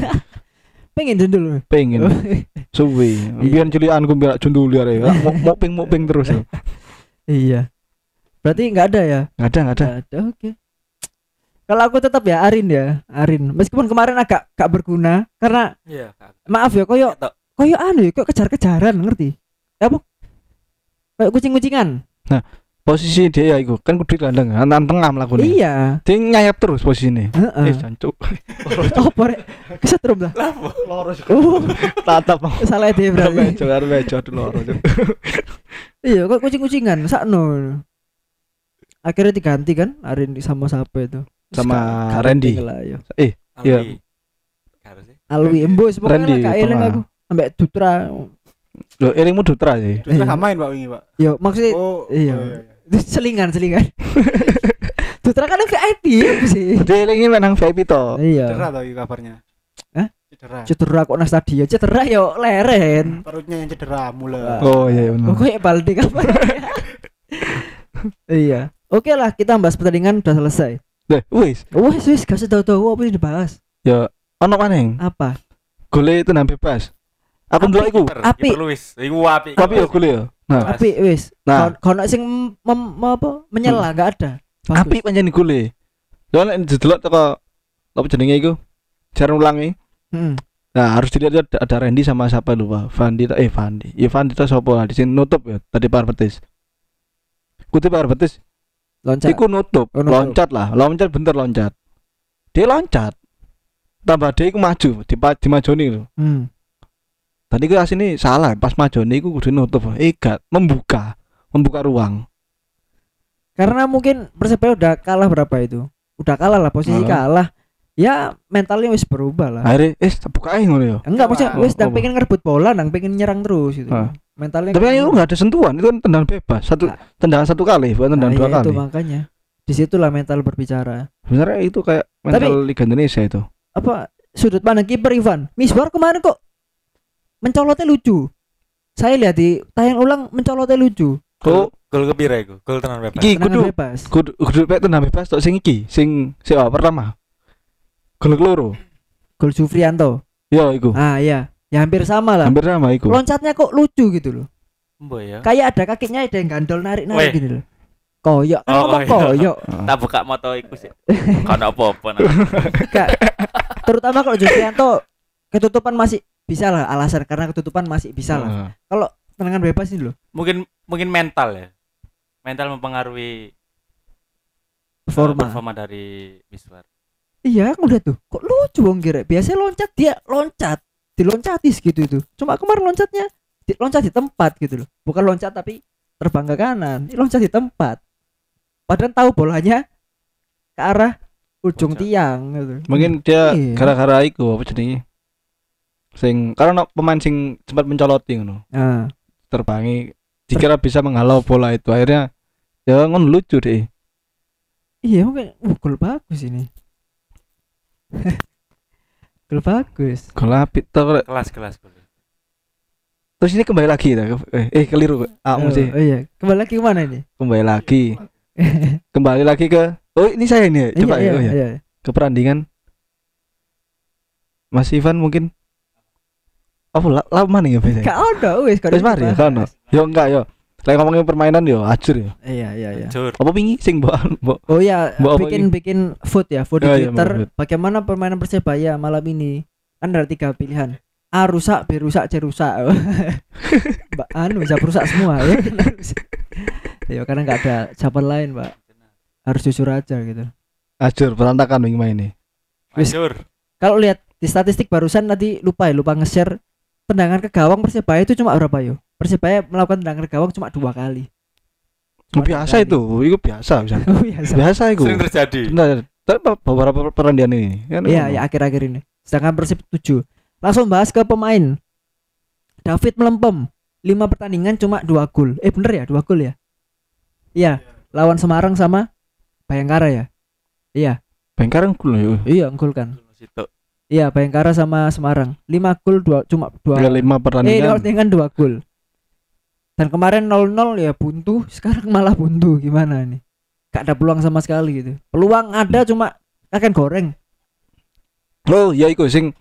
[0.96, 1.60] Pengen jendul.
[1.68, 2.08] pengen
[2.76, 4.88] suwe biar cilianku biar jundul ya
[5.28, 6.40] mau mau ping mau ping terus ya.
[7.28, 7.62] iya.
[8.40, 9.20] Berarti nggak ada ya?
[9.36, 10.18] nggak ada nggak ada ada.
[10.32, 10.50] Oke.
[11.68, 13.52] Kalau aku tetap ya Arin ya, Arin.
[13.52, 16.14] Meskipun kemarin agak gak berguna karena Iya,
[16.48, 17.12] maaf ya koyo
[17.58, 19.34] koyo anu ya, kok kejar-kejaran ngerti?
[19.82, 20.00] Ya apa?
[21.20, 22.06] Kayak kucing-kucingan.
[22.86, 25.74] Posisi dia ya iku kan kudu gelandang nang tengah mlaku nih Iya.
[26.06, 27.66] dia nyayap terus posisinya Heeh.
[27.66, 28.14] eh jancuk
[29.02, 29.42] Oh, porek.
[29.82, 30.32] Kesetrum lah.
[30.86, 31.58] loro Oh,
[32.02, 33.58] tatap salah dia berarti.
[33.58, 34.78] mejo aduh loro Cuk.
[36.02, 37.42] Iya, kok kucing-kucingan sakno.
[39.02, 41.22] Akhirnya diganti kan Arin sama siapa itu?
[41.50, 42.58] Sama Randy.
[42.58, 42.98] lah, iya.
[43.18, 43.34] Iya.
[43.82, 43.96] Alwi.
[44.82, 45.16] Harus sih.
[45.26, 47.00] Alwi Embus pokoknya gak eling aku.
[47.30, 47.92] Ambek Dutra.
[49.02, 50.02] Loh, eringmu dutra sih.
[50.02, 50.26] Terus Iya.
[50.28, 52.34] gak main Pak wingi Pak Yo, maksudnya oh iya.
[52.34, 52.75] oh, iya.
[53.02, 53.86] Selingan selingan.
[55.26, 56.06] Dutra kan VIP
[56.46, 56.78] sih.
[56.86, 58.22] Dia eringin nang VIP to.
[58.22, 58.54] Iya.
[58.54, 59.42] cedera tau iki kabarnya
[59.98, 60.08] Hah?
[60.30, 61.66] cedera Cedera kok nang stadion.
[61.66, 63.26] Cedera yo leren.
[63.26, 65.34] perutnya yang cedera mulai Oh iya benar.
[65.34, 66.26] Oh, kayak Baldi kapan?
[68.30, 68.70] iya.
[68.86, 70.78] Oke lah, kita bahas pertandingan udah selesai.
[71.10, 71.66] Deh, wis.
[71.74, 73.52] Wes wes gak usah tahu-tahu apa yang dibahas.
[73.82, 75.02] Ya ono maneng.
[75.02, 75.42] Apa?
[75.90, 76.94] Gole itu nang bebas.
[77.50, 77.72] Aku Api.
[77.74, 78.04] ndelok iku.
[78.10, 78.50] Api.
[79.02, 79.52] Iku api.
[79.58, 80.24] Tapi ya gole ya.
[80.46, 80.72] Nah.
[80.72, 81.34] Api wes.
[81.42, 81.58] Nah.
[81.58, 82.22] Nah, kono sing
[82.62, 84.32] mem, apa menyela nggak ada.
[84.66, 84.78] Bagus.
[84.78, 85.74] api pancen gole.
[86.30, 87.24] Lha nek didelok teko
[87.92, 88.52] apa jenenge iku?
[89.14, 89.74] Jarang ulangi.
[90.14, 90.38] Hmm.
[90.76, 92.92] Nah, harus dilihat ada, ada Randy sama siapa lupa.
[92.92, 93.96] Fandi ta- eh Fandi.
[93.96, 96.44] Ya Fandi ta sapa di sini nutup ya tadi Parbetis.
[97.72, 98.40] Kutip Parbetis
[99.02, 99.30] Loncat.
[99.32, 100.14] iku nutup, Oh, nutup.
[100.14, 101.72] loncat lah, loncat bener loncat.
[102.52, 103.14] Dia loncat.
[104.02, 106.02] Tambah dia iku maju, di di majoni lho.
[106.14, 106.50] Hmm.
[107.46, 109.94] Tadi gue asini salah, pas majoni iku kudu nutup.
[109.96, 111.14] Eh gak, membuka,
[111.54, 112.26] membuka ruang.
[113.56, 115.88] Karena mungkin Persebaya udah kalah berapa itu?
[116.20, 117.52] Udah kalah lah, posisi kalah.
[117.96, 119.64] Ya mentalnya wis berubah lah.
[119.64, 120.98] Akhirnya eh buka aja ngono ya.
[121.08, 121.96] Enggak maksudnya Oh, wis apa?
[121.96, 123.88] pengen ngerebut bola, nang pengen nyerang terus gitu.
[123.88, 124.12] Ah.
[124.36, 126.62] Mentalnya Tapi kan itu nggak ada sentuhan, itu kan tendangan bebas.
[126.68, 127.00] Satu Nah.
[127.16, 128.66] tendangan satu kali, bukan tendangan Nah, dua iya, kali.
[128.68, 129.20] itu makanya.
[129.64, 131.08] Di situlah mental berbicara.
[131.24, 133.40] Sebenarnya itu kayak mental Liga Indonesia itu.
[133.72, 135.48] Apa sudut pandang kiper Ivan?
[135.56, 136.36] Misbar kemarin kok
[137.46, 138.26] mencolotnya lucu.
[138.96, 141.22] Saya lihat di tayang ulang mencolotnya lucu.
[141.46, 142.58] Oh, Gol kepira iku?
[142.66, 143.22] Gol tenan bebas.
[143.22, 144.00] iki kudu bebas.
[144.10, 147.14] kudu kudu pek tendangan bebas tok sing iki, sing sing apa pertama.
[148.18, 148.70] Gol keloro.
[149.38, 150.26] Gol Sufrianto.
[150.50, 150.90] Yo iku.
[150.92, 152.50] Ah iya, ya hampir sama lah.
[152.50, 153.14] Hampir sama iku.
[153.14, 154.46] Loncatnya kok lucu gitu loh.
[154.98, 155.38] Mbok ya.
[155.40, 157.64] Kayak ada kakinya ada yang gandol narik-narik gitu loh.
[158.26, 159.22] koyok kan Oh, ngomong koyok.
[159.38, 160.90] koyok tak buka moto iku sih
[161.46, 162.26] kan apa-apa nah.
[163.86, 164.90] Terutama kalau Julianto
[165.54, 169.10] ketutupan masih bisa lah alasan karena ketutupan masih bisa lah Heeh.
[169.36, 170.16] tendangan bebas ini loh.
[170.32, 171.68] Mungkin mungkin mental ya.
[172.46, 173.54] Mental mempengaruhi eh,
[175.06, 176.86] performa performa dari Miswar
[177.46, 178.18] iya aku udah tuh.
[178.26, 179.22] Kok lucu bang kira?
[179.22, 180.80] Biasanya loncat dia loncat.
[181.16, 182.18] Diloncati gitu itu.
[182.36, 183.26] Cuma kemarin loncatnya
[183.64, 184.88] di, loncat di tempat gitu loh.
[185.06, 185.80] Bukan loncat tapi
[186.18, 187.00] terbang ke kanan.
[187.08, 188.02] Ini loncat di tempat.
[188.90, 189.86] Padahal tahu bolanya
[190.76, 191.16] ke arah
[191.64, 192.02] ujung Pojok.
[192.02, 192.74] tiang gitu.
[192.90, 193.74] Mungkin dia Iya.
[193.78, 195.06] gara-gara iku apa jenenge?
[196.16, 198.64] Sing karena pemain sing sempat mencoloti ngono.
[198.72, 199.12] nah,
[199.52, 200.16] Terbangi
[200.48, 202.32] dikira bisa menghalau bola itu akhirnya
[202.86, 203.90] ya ngono lucu deh.
[205.02, 206.66] iya mungkin uh, gol bagus ini
[209.50, 211.22] gol bagus Gol apik toh.
[211.22, 211.94] kelas kelas kelas.
[213.36, 214.26] Terus ini kembali lagi dah.
[214.56, 215.28] Eh, eh keliru.
[215.44, 215.92] Ah, oh, sih.
[215.92, 218.04] oh iya kembali lagi ke mana ini Kembali lagi.
[219.14, 220.96] Kembali lagi ke Oh, ini saya ini.
[220.96, 221.04] ya?
[221.04, 221.34] Coba iya, ya.
[221.36, 221.54] oh, iya, ya.
[221.54, 221.68] iya.
[222.00, 222.64] Ke perandingan
[224.72, 225.52] Mas Ivan mungkin
[226.96, 228.06] apa la- lama nih ya biasanya?
[228.08, 229.68] Gak ada wis Wis mari ya kan.
[229.92, 230.42] Yo enggak yo.
[230.86, 232.30] Lagi ngomongin permainan yo ajur yo.
[232.46, 233.08] Iya iya iya.
[233.10, 233.34] Hancur.
[233.36, 237.30] Apa pingi sing mbok mbok Oh iya, bikin bikin vote ya, di Oh iya, Twitter.
[237.42, 237.52] Vote.
[237.58, 239.66] Bagaimana permainan Persebaya malam ini?
[239.98, 241.02] Kan ada tiga pilihan.
[241.34, 242.72] A rusak, B rusak, C rusak.
[244.16, 245.58] Mbak anu bisa rusak semua ya.
[247.18, 248.72] ya karena nggak ada jawaban lain, Mbak.
[249.46, 250.46] Harus jujur aja gitu.
[250.96, 252.28] ajur berantakan wingi main ini.
[252.96, 253.44] Hancur.
[253.82, 256.62] Kalau lihat di statistik barusan tadi lupa ya, lupa nge-share
[257.06, 258.96] tendangan ke gawang Persebaya itu cuma berapa yo?
[259.16, 261.30] Persebaya melakukan tendangan ke gawang cuma dua kali.
[262.34, 262.86] Cuma dua biasa kali.
[262.90, 263.96] itu, itu biasa bisa.
[264.12, 264.54] Oh, biasa.
[264.58, 265.04] biasa itu.
[265.06, 265.62] Sering terjadi.
[265.72, 265.98] Benar.
[266.26, 268.02] Tapi beberapa perandingan ini kan.
[268.10, 269.00] Iya, ya akhir-akhir ini.
[269.22, 270.26] Sedangkan Persib 7.
[270.58, 271.78] Langsung bahas ke pemain.
[272.82, 273.70] David melempem.
[274.06, 275.58] 5 pertandingan cuma 2 gol.
[275.66, 276.54] Eh bener ya, 2 gol ya?
[277.58, 277.82] Iya,
[278.14, 279.10] lawan Semarang sama
[279.66, 280.24] Bayangkara ya?
[280.94, 281.26] Iya,
[281.58, 282.34] Bengkarang gol yo.
[282.46, 283.18] iya gol kan.
[283.34, 283.66] Situ.
[284.06, 285.58] Iya, Bayangkara sama Semarang.
[285.66, 287.74] 5 gol dua cuma 2 Udah lima Eh, pertandingan.
[287.76, 288.74] lima pertandingan 2 gol.
[289.96, 293.42] Dan kemarin 0-0 ya buntu, sekarang malah buntu gimana nih?
[293.90, 295.12] Gak ada peluang sama sekali gitu.
[295.30, 296.36] Peluang ada cuma
[296.70, 297.28] akan goreng.
[298.68, 299.54] Oh, ya iku sing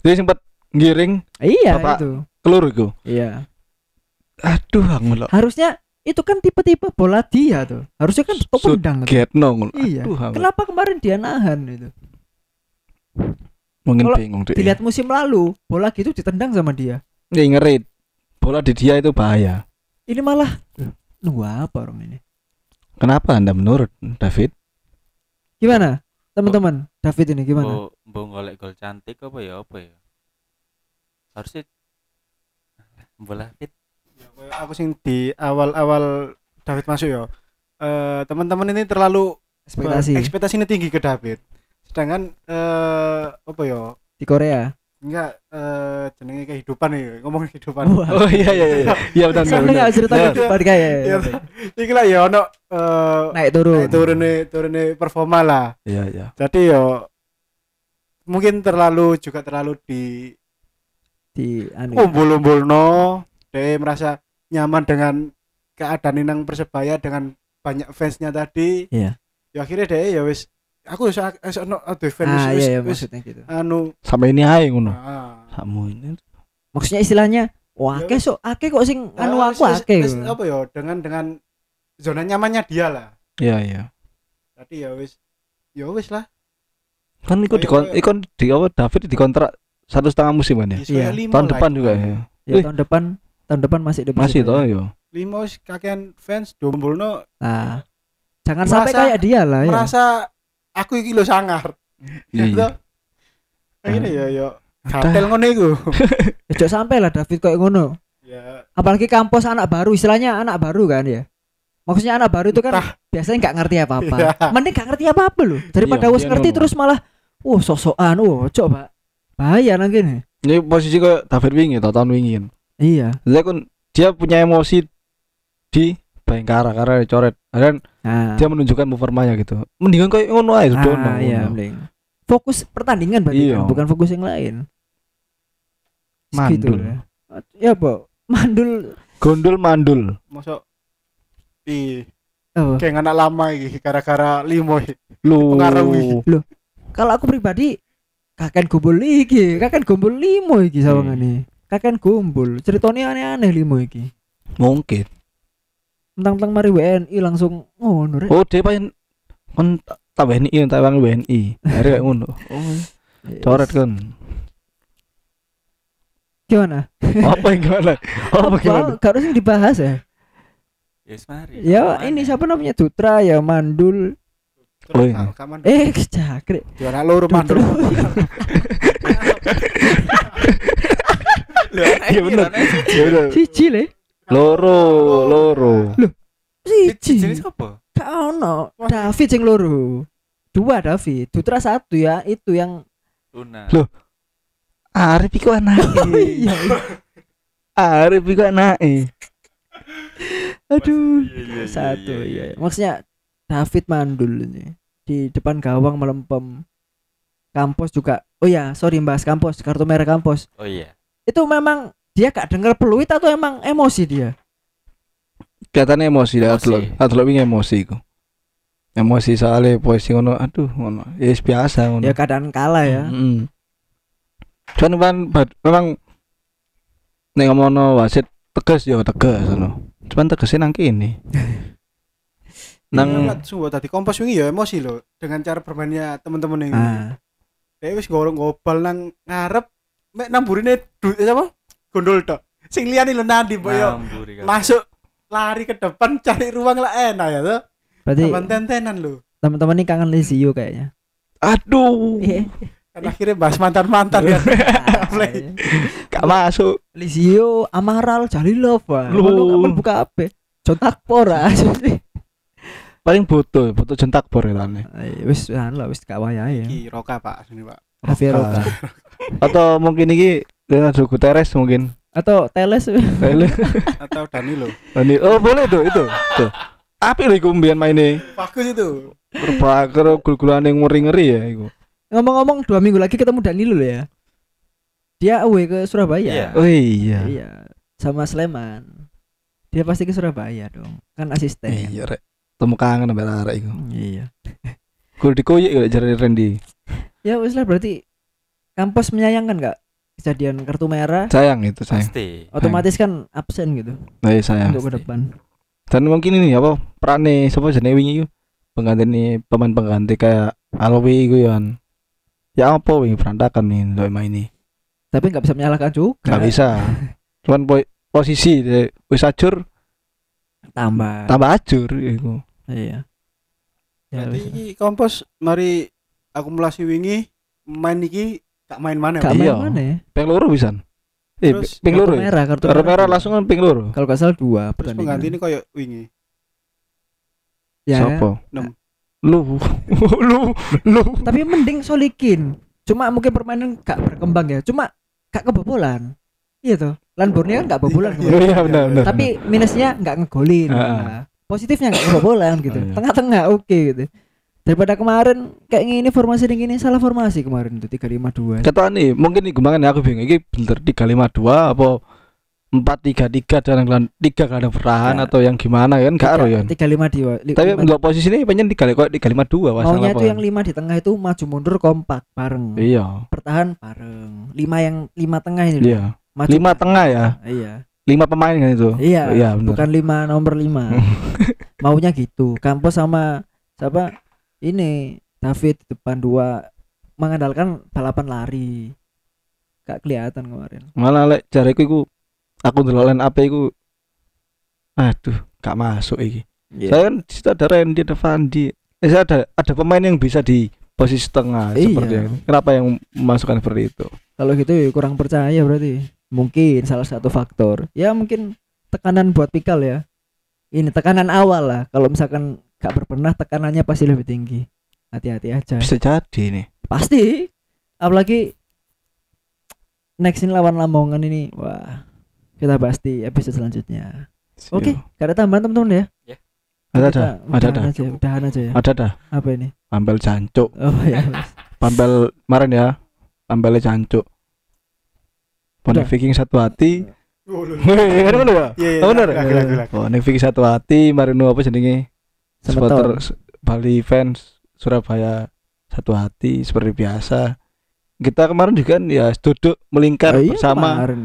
[0.00, 1.96] dia sempat ngiring Iya Bapak.
[2.00, 2.10] itu.
[2.40, 2.86] kelur iku.
[3.04, 3.44] Iya.
[4.40, 5.26] Aduh, aku lho.
[5.28, 9.06] harusnya itu kan tipe-tipe bola dia tuh harusnya kan pemendang tuh.
[9.06, 9.52] Get no.
[9.76, 11.88] iya Aduh, kenapa kemarin dia nahan itu
[13.88, 14.52] mungkin kalau bingung deh.
[14.52, 17.84] dilihat musim lalu bola gitu ditendang sama dia Ya ngerit.
[18.38, 19.64] Bola di dia itu bahaya.
[20.04, 20.60] ini malah
[21.18, 22.18] nunggu apa orang ini
[22.96, 24.52] Kenapa Anda menurut David?
[25.56, 26.00] gimana
[26.32, 29.94] teman-teman David ini gimana Mbok mbok golek gol cantik apa ya apa ya?
[31.32, 31.62] Harusnya
[33.18, 33.70] bola fit.
[34.34, 37.22] Kayak aku sing di awal-awal David masuk ya.
[37.78, 39.34] Eh teman-teman ini terlalu
[39.64, 41.38] ekspektasi ekspektasinya tinggi ke David.
[41.88, 43.96] Sedangkan eh apa ya?
[44.18, 44.68] di Korea
[44.98, 47.86] Enggak eh jenenge kehidupan nih, ngomong kehidupan.
[47.94, 48.94] wah Oh iya iya iya.
[49.14, 49.44] Iya benar.
[49.46, 49.94] saya benar, nggak benar.
[49.94, 50.26] cerita Benar.
[50.26, 51.16] kehidupan kayak Iya.
[51.78, 55.66] Iki lah ya ono eh naik turun naik turune turune performa lah.
[55.82, 56.26] Iya iya.
[56.34, 57.06] Jadi yo
[58.26, 60.02] mungkin terlalu juga terlalu di
[61.32, 62.86] di anu Oh, umbul-umbulno
[63.48, 64.18] dia merasa
[64.50, 65.14] nyaman dengan
[65.72, 67.32] keadaan nang persebaya dengan
[67.62, 69.14] banyak fansnya tadi Iya.
[69.54, 70.50] ya akhirnya dia ya wis
[70.88, 74.30] aku wis wis ono aduh fans ah wis, iya iya wis maksudnya gitu anu Sampai
[74.30, 74.90] ini ae ngono.
[74.90, 75.44] ah.
[75.50, 76.16] Sakmu ini.
[76.70, 77.42] maksudnya istilahnya
[77.74, 81.24] wah Ya ake sok ake kok sing Ya, anu aku ake apa ya dengan dengan
[81.96, 83.82] zona nyamannya dia lah Iya iya.
[84.52, 85.16] tadi ya wis
[85.72, 86.26] ya wis lah
[87.20, 89.50] Kan iku di ikon di apa David dikontrak
[89.84, 90.78] satu setengah musim kan ya.
[90.78, 91.08] Ya, Iya.
[91.10, 92.16] lima Tahun depan juga ya.
[92.44, 92.62] ya Wih.
[92.62, 93.02] tahun depan
[93.44, 94.48] tahun depan masih di Masih Persebaya.
[94.48, 94.82] toh yo.
[95.08, 97.80] lima wis kakean fans dombulno Nah,
[98.44, 99.70] jangan Merasa- sampai kayak dia lah ya.
[99.70, 100.02] merasa
[100.78, 101.74] aku iki lo sangar
[102.30, 102.44] Iya.
[102.46, 102.66] gitu
[103.82, 104.46] akhirnya ya ya
[104.86, 105.68] gatel ngono iku
[106.50, 107.92] Ojo sampai lah David kayak ngono.
[108.24, 111.22] ya Apalagi kampus anak baru, istilahnya anak baru kan ya.
[111.84, 112.88] Maksudnya anak baru itu kan Entah.
[113.12, 114.16] biasanya nggak ngerti apa-apa.
[114.16, 114.30] Iya.
[114.48, 115.60] Mending nggak ngerti apa-apa loh.
[115.68, 116.98] Daripada Iya, wis iya, ngerti terus malah
[117.44, 118.80] wah sok-sokan, wah coba
[119.36, 120.24] bahaya nang kene.
[120.40, 122.44] Ini posisi kayak David wingi tahun wingi kan.
[122.80, 123.08] Iya.
[123.28, 123.56] Dia kan
[123.92, 124.88] dia punya emosi
[125.68, 125.84] di
[126.28, 127.34] Bayangkara karena dicoret.
[127.50, 129.68] Dan Nah, dia menunjukkan performanya gitu.
[129.76, 131.76] Mendingan kayak ngono ae sudah ah, iya, mending.
[132.24, 133.60] Fokus pertandingan berarti Iya.
[133.60, 134.54] kan, bukan fokus yang lain.
[136.32, 136.80] Segitu Mandul.
[136.80, 136.96] ya.
[137.56, 137.98] Ya, Pak.
[138.28, 138.70] Mandul
[139.18, 140.14] Gondol mandul.
[140.30, 140.62] masuk
[141.66, 142.06] di
[142.54, 142.78] oh.
[142.78, 144.94] kayak anak lama iki gara-gara limo iki.
[145.26, 145.58] Lu.
[145.58, 146.22] Pengaruhi.
[146.94, 147.76] Kalau aku pribadi
[148.38, 151.44] kakek gombol iki, kakek gombol limo iki sawangane.
[151.68, 154.08] Kakek gombol, ceritanya aneh-aneh limo iki.
[154.56, 155.17] Mungkin.
[156.18, 158.30] Tentang mari WNI langsung ngono rek.
[158.34, 158.90] Oh, dia pengen
[159.54, 161.40] kon tak WNI tak bang WNI.
[161.62, 162.26] Hari kayak ngono.
[162.50, 162.74] Oh,
[163.38, 163.94] coret kan.
[166.48, 166.90] Gimana?
[167.04, 167.92] Apa yang gimana?
[168.34, 168.98] Apa gimana?
[168.98, 170.02] Harus dibahas ya.
[171.06, 171.62] Yes, mari.
[171.62, 174.18] Ya ini siapa namanya Dutra ya Mandul.
[174.88, 175.28] Oh, iya.
[175.68, 176.64] Eh cakre.
[176.80, 177.60] Juara loro mandul.
[182.08, 182.48] Iya bener.
[182.88, 183.24] Iya bener.
[183.30, 183.97] Siji le.
[184.28, 184.80] Loro,
[185.24, 185.74] loro.
[186.68, 187.16] Siji.
[187.16, 187.80] Jenis apa?
[187.96, 188.76] Gak ono.
[188.76, 190.04] David sing loro.
[190.52, 191.32] Dua David.
[191.32, 192.20] Dutra satu ya.
[192.28, 192.84] Itu yang
[193.32, 193.68] Luna.
[193.72, 193.88] Loh.
[194.96, 196.10] Arif iku anake.
[196.44, 196.56] iya.
[197.76, 199.12] Arif iku anake.
[200.68, 201.24] Aduh.
[201.24, 202.56] Iya, iya, Satu iya, ya.
[202.56, 202.92] Maksudnya
[203.48, 204.64] David Mandul ini
[205.08, 206.64] di depan gawang melempem.
[207.56, 208.24] Kampus juga.
[208.38, 210.46] Oh ya, sorry bahas kampus, kartu merah kampus.
[210.60, 210.94] Oh iya.
[211.24, 214.34] Itu memang dia gak denger peluit atau emang emosi dia?
[215.70, 216.58] Kelihatannya emosi dah.
[216.98, 217.94] Adlok wingi emosi iku.
[218.98, 221.06] Emosi soalnya puisi ngono, aduh ngono.
[221.22, 222.02] Ya wis biasa ngono.
[222.02, 223.06] Ya keadaan kalah ya.
[223.06, 223.46] Mm.
[224.74, 224.98] Cuman
[225.30, 225.84] kan memang
[227.38, 229.94] nek ngomongno wasit tegas ya tegas ngono.
[230.10, 231.22] Cuman tegasnya nang kene.
[232.88, 236.72] Nang nang sungguh tadi kompos wingi ya emosi loh dengan cara bermainnya teman-teman ini.
[236.72, 237.20] Ah,
[237.84, 239.68] Kayak wis gorong gobal nang ngarep
[240.16, 241.52] mek namburine du eh, apa?
[241.92, 242.40] Gondol tok.
[242.68, 243.96] Sing liyane lho nandi boyo.
[243.96, 244.44] Kan.
[244.44, 244.84] Masuk
[245.28, 247.60] lari ke depan cari ruang lah enak ya tuh.
[248.08, 249.20] berarti tentenan lo.
[249.38, 250.96] teman-teman ini kangen Lizio kayaknya.
[251.38, 252.48] aduh Iya.
[252.90, 254.42] Kan akhirnya bahas mantan-mantan kan.
[255.12, 255.52] Play.
[256.08, 256.80] gak masuk.
[256.96, 258.82] Lizio, Amaral, Jalilov.
[258.88, 260.18] Ngono kapan buka HP?
[260.64, 261.46] Contak pora.
[263.06, 264.84] Paling butuh, butuh jentak bor etane.
[264.92, 266.66] Ayo, wis anu lah wis gak wayahe ya.
[266.68, 267.78] Ki Roka Pak sini Pak.
[268.04, 268.62] Roca.
[269.40, 271.96] Atau mungkin iki Leonardo Guterres mungkin.
[272.12, 273.48] Atau Teles Tele.
[274.04, 274.68] Atau Danilo.
[274.92, 276.04] Ini oh boleh tuh itu.
[276.36, 276.50] Tuh.
[277.00, 278.20] Apa lho iku mbiyen maine?
[278.36, 279.16] Bagus itu.
[279.32, 281.66] Berbaker gul-gulan yang ngeri-ngeri ya iku.
[282.12, 284.02] Ngomong-ngomong dua minggu lagi ketemu Danilo loh ya.
[285.18, 286.28] Dia away ke Surabaya.
[286.28, 286.46] Iya.
[286.52, 287.20] Oh iya.
[287.24, 287.48] Iya.
[287.96, 289.08] Sama Sleman.
[289.72, 291.00] Dia pasti ke Surabaya dong.
[291.16, 291.72] Kan asisten.
[291.72, 292.20] Iya rek.
[292.60, 293.72] Temu kangen sampe arek iku.
[293.88, 294.24] Iya.
[295.16, 296.60] Gol dikoyek ya jare Randy.
[297.24, 298.04] Ya wis lah berarti
[298.78, 299.76] kampus menyayangkan nggak
[300.18, 302.04] kejadian kartu merah Sayang itu sayang.
[302.04, 302.50] Pasti.
[302.50, 304.70] otomatis kan absen gitu Nah, iya, sayang.
[304.70, 304.98] untuk ke Pasti.
[305.00, 305.18] depan.
[305.86, 308.14] Dan mungkin ini apa perane sapa jenenge wingi?
[308.74, 311.56] Pengganti nih pemain pengganti kayak Alwi iku ya.
[312.52, 314.44] Ya apa wingi berantakan nih untuk main ini.
[315.08, 316.28] Tapi nggak bisa menyalahkan juga.
[316.28, 316.68] Gak bisa.
[317.42, 318.60] Cuman po- posisi
[319.06, 319.64] wis ajur
[320.68, 321.26] Tambah.
[321.26, 322.32] tambah ajur iku.
[322.66, 323.02] Iya.
[324.08, 324.46] Ya, Berarti wis.
[324.46, 325.88] iki kompos mari
[326.30, 327.28] akumulasi wingi
[327.64, 329.34] main iki gak main mana Gak Pak?
[329.34, 329.54] main Iya.
[329.56, 329.96] mana ya?
[330.12, 330.84] Ping loro pisan.
[331.38, 332.12] Eh, Kartu loro.
[332.12, 332.20] ya?
[332.28, 333.12] merah, kartu Kartu merah dua.
[333.14, 333.82] langsung kan ping loro.
[333.94, 336.02] Kalau nggak salah dua Terus pengganti ini koyo wingi.
[337.88, 338.04] Ya.
[338.04, 338.36] Sopo?
[338.52, 338.74] Enam.
[339.24, 339.56] Lu.
[340.28, 340.52] lu.
[340.84, 341.02] Lu.
[341.24, 342.58] Tapi mending Solikin.
[342.84, 344.60] Cuma mungkin permainan gak berkembang ya.
[344.60, 344.92] Cuma
[345.28, 346.12] gak kebobolan.
[346.60, 346.94] Iya tuh.
[347.16, 348.12] Lan Borneo kan gak kebobolan.
[348.16, 348.44] Iya, kemarin.
[348.44, 349.04] Iya benar benar.
[349.08, 350.70] Tapi minusnya gak ngegolin.
[350.72, 350.78] Ah.
[350.78, 352.78] Nah, positifnya gak kebobolan gitu.
[352.78, 352.92] Iya.
[352.98, 354.04] Tengah-tengah oke gitu.
[354.68, 358.60] Daripada kemarin kayak gini formasi yang gini salah formasi kemarin itu 352.
[358.60, 362.04] kata nih mungkin nih kemarin aku bingung ini bener tiga lima dua apa
[362.68, 365.24] empat tiga tiga dan gelan- tiga gelandang bertahan Ya.
[365.24, 367.40] atau yang gimana kan gak ero ya 352.
[367.42, 370.60] Li- tapi untuk posisi ini pengen tiga kok tiga lima dua maunya itu yang lima
[370.60, 372.76] di tengah itu maju mundur kompak bareng.
[372.76, 374.52] iya Bertahan bareng.
[374.52, 375.80] Lima yang lima tengah ini.
[375.88, 377.72] iya Maju lima tengah ya Iya.
[378.04, 380.92] lima pemain kan itu Iya, iya bener bukan lima nomor lima.
[381.80, 382.52] Maunya gitu.
[382.60, 384.12] Kampus sama siapa?
[384.58, 386.66] Ini David di depan dua
[387.14, 388.90] mengandalkan balapan lari.
[389.82, 390.82] Gak kelihatan kemarin.
[390.92, 391.98] malah lek jariku iku
[392.60, 393.72] aku ndelok line apa iku
[394.92, 396.92] aduh gak masuk iki Iya.
[396.92, 400.44] saya kan di situ ada Randy ada Fandi eh, saya ada ada pemain yang bisa
[400.44, 401.88] di posisi tengah Iya.
[401.88, 404.06] seperti itu kenapa yang memasukkan seperti itu
[404.36, 406.04] Kalau gitu ya kurang percaya berarti.
[406.28, 407.88] Mungkin salah satu faktor.
[407.90, 408.54] Ya mungkin
[408.86, 409.98] tekanan buat Pikal ya.
[410.70, 411.82] Ini tekanan awal lah.
[411.90, 414.62] Kalau misalkan gak berbenah tekanannya pasti lebih tinggi.
[415.08, 415.76] Hati-hati aja.
[415.80, 417.48] bisa jadi nih Pasti.
[417.96, 418.52] Apalagi
[420.20, 421.48] next ini lawan Lamongan ini.
[421.56, 422.04] Wah.
[422.58, 424.28] Kita bahas di episode selanjutnya.
[424.74, 426.36] Oke, gak ada tambahan teman-teman ya?
[426.88, 427.20] ada ada
[427.52, 428.72] ada udahan ada aja, udahan aja ya.
[428.72, 429.68] ada ada Apa ini?
[429.92, 431.20] Pampel jancuk Oh ya.
[431.76, 432.86] Pampel kemarin ya
[433.44, 434.24] Pampelnya jancuk
[435.84, 436.08] Bonek.
[436.08, 437.04] Viking satu hati
[437.48, 438.68] Oh, kan bener ya?
[438.76, 439.00] Iya, iya.
[439.00, 439.28] Oh, bener?
[439.32, 439.84] gila, gila, gila.
[439.88, 442.08] Bonek Viking satu hati Marino apa jenenge
[442.60, 443.18] Supporter
[443.58, 445.50] Bali fans Surabaya
[445.88, 447.56] satu hati seperti biasa
[448.16, 451.20] kita kemarin juga kan ya duduk melingkar Oh iya, bersama kemarin.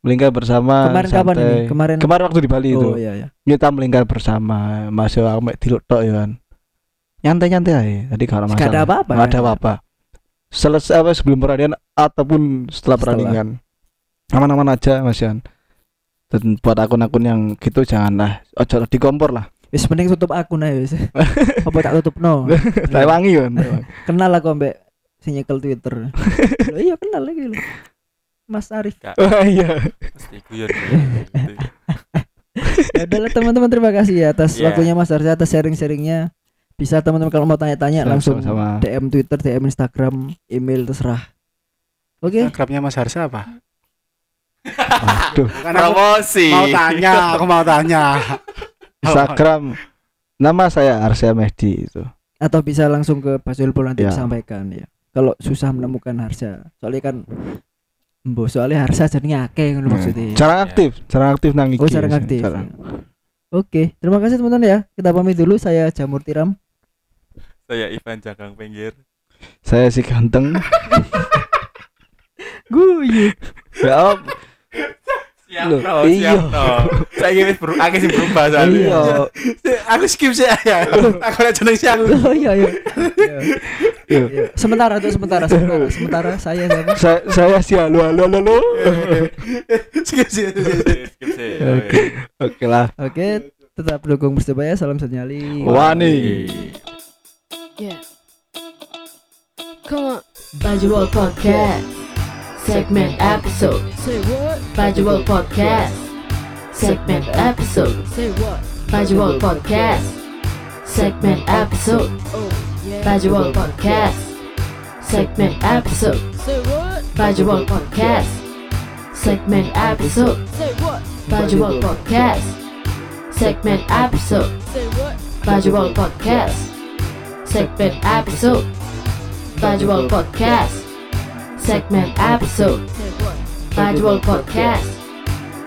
[0.00, 1.46] melingkar bersama Kemarin kapan santai.
[1.46, 1.60] ini?
[1.66, 1.96] Kemarin.
[1.98, 3.28] kemarin waktu di Bali itu Oh iya iya.
[3.42, 4.58] kita melingkar bersama
[4.88, 6.30] masih ame diluk tok ya kan
[7.18, 9.12] nyantai nyantai aja tadi kalau masalah ada apa-apa.
[9.12, 9.72] Nggak ada apa-apa
[10.46, 12.98] selesai apa sebelum pertandingan ataupun setelah Setelah.
[12.98, 13.46] pertandingan
[14.28, 15.42] aman-aman aja Mas Yan
[16.26, 19.46] dan buat akun-akun yang gitu janganlah ojo dikompor lah
[19.76, 20.96] Wis mending tutup akun aja wis.
[21.68, 22.48] Apa tak tutup no?
[22.88, 23.52] saya wangi kan
[24.08, 24.80] kenal aku ambek
[25.20, 26.08] si nyekel Twitter.
[26.72, 27.60] Loh, iya kenal lagi lho.
[28.46, 28.96] Mas Arif.
[29.02, 29.76] Wah, iya
[30.08, 30.70] Pasti guyon.
[30.70, 31.52] gitu.
[32.96, 34.70] Ya udahlah teman-teman terima kasih ya atas Iya.
[34.70, 36.32] waktunya Mas Arif atas sharing-sharingnya.
[36.72, 38.80] Bisa teman-teman kalau mau tanya-tanya langsung Sama-sama.
[38.80, 40.14] DM Twitter, DM Instagram,
[40.46, 41.20] email terserah.
[42.18, 42.40] Oke.
[42.42, 43.60] Instagramnya Mas Harsa apa?
[44.66, 46.48] Aduh Promosi.
[46.48, 48.18] mau tanya, aku mau tanya.
[49.08, 49.62] Instagram
[50.36, 52.02] nama saya Arsya Mehdi itu
[52.36, 54.12] Atau bisa langsung ke Basul Pol nanti Ya.
[54.12, 54.84] disampaikan ya.
[55.10, 56.68] Kalau susah menemukan Harsa.
[56.76, 57.16] Soalnya kan
[58.22, 60.34] Mbok soalnya Harsa jadi akeh ngono maksudnya.
[60.34, 62.40] jarang aktif jarang aktif nang Oh, sih, aktif.
[62.42, 62.68] jarang.
[63.48, 64.78] Oke, terima kasih teman-teman ya.
[64.92, 65.56] Kita pamit dulu.
[65.56, 66.52] Saya Jamur Tiram.
[67.64, 68.92] Saya Ivan Jagang Pinggir.
[69.60, 70.56] saya si ganteng
[72.72, 73.30] Guyu.
[73.78, 74.16] ya
[75.46, 76.34] Loh, no, iya.
[77.14, 78.82] Saya ingin ber akeh sing berubah soalnya.
[78.82, 79.00] iya
[79.94, 80.82] aku skip sih ya.
[81.22, 82.02] Aku lihat jeneng sih aku.
[82.18, 82.70] Oh iya iya.
[83.14, 83.38] Iya.
[84.10, 84.44] Iya.
[84.58, 85.86] Sementara tuh sementara sementara.
[85.86, 86.92] Sementara saya siapa?
[86.98, 88.58] saya saya si halo halo halo
[90.02, 90.50] Skip sih.
[90.50, 91.30] skip sih.
[91.30, 91.52] Sih.
[91.62, 92.00] Oke.
[92.42, 94.74] oke lah Oke, tetap dukung Persebaya.
[94.74, 95.62] Salam senyali.
[95.62, 96.50] wani
[97.78, 98.00] Yeah.
[99.86, 100.20] Come on.
[100.58, 102.05] Baju Podcast.
[102.66, 103.94] Segment episode.
[103.94, 104.58] Say what?
[104.74, 105.94] Baju Roll Podcast.
[106.74, 108.02] Segment episode.
[108.08, 108.58] Say what?
[108.90, 110.02] Baju Roll Podcast.
[110.84, 112.10] Segment episode.
[112.34, 112.50] Oh,
[112.84, 113.02] yeah.
[113.54, 114.18] Podcast.
[115.00, 116.18] Segment episode.
[116.42, 117.04] Say what?
[117.14, 118.34] Baju Roll Podcast.
[119.14, 120.48] Segment episode.
[120.58, 121.02] Say what?
[121.30, 122.46] Baju Roll Podcast.
[123.30, 124.50] Segment episode.
[124.74, 125.14] Say what?
[125.46, 126.58] Baju Roll Podcast.
[127.46, 128.66] Segment episode.
[129.62, 130.85] Baju Roll Podcast.
[131.66, 132.88] Segment episode.
[133.98, 134.86] Roll Podcast.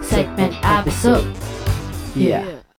[0.01, 1.35] Segment episode.
[2.15, 2.58] Yeah.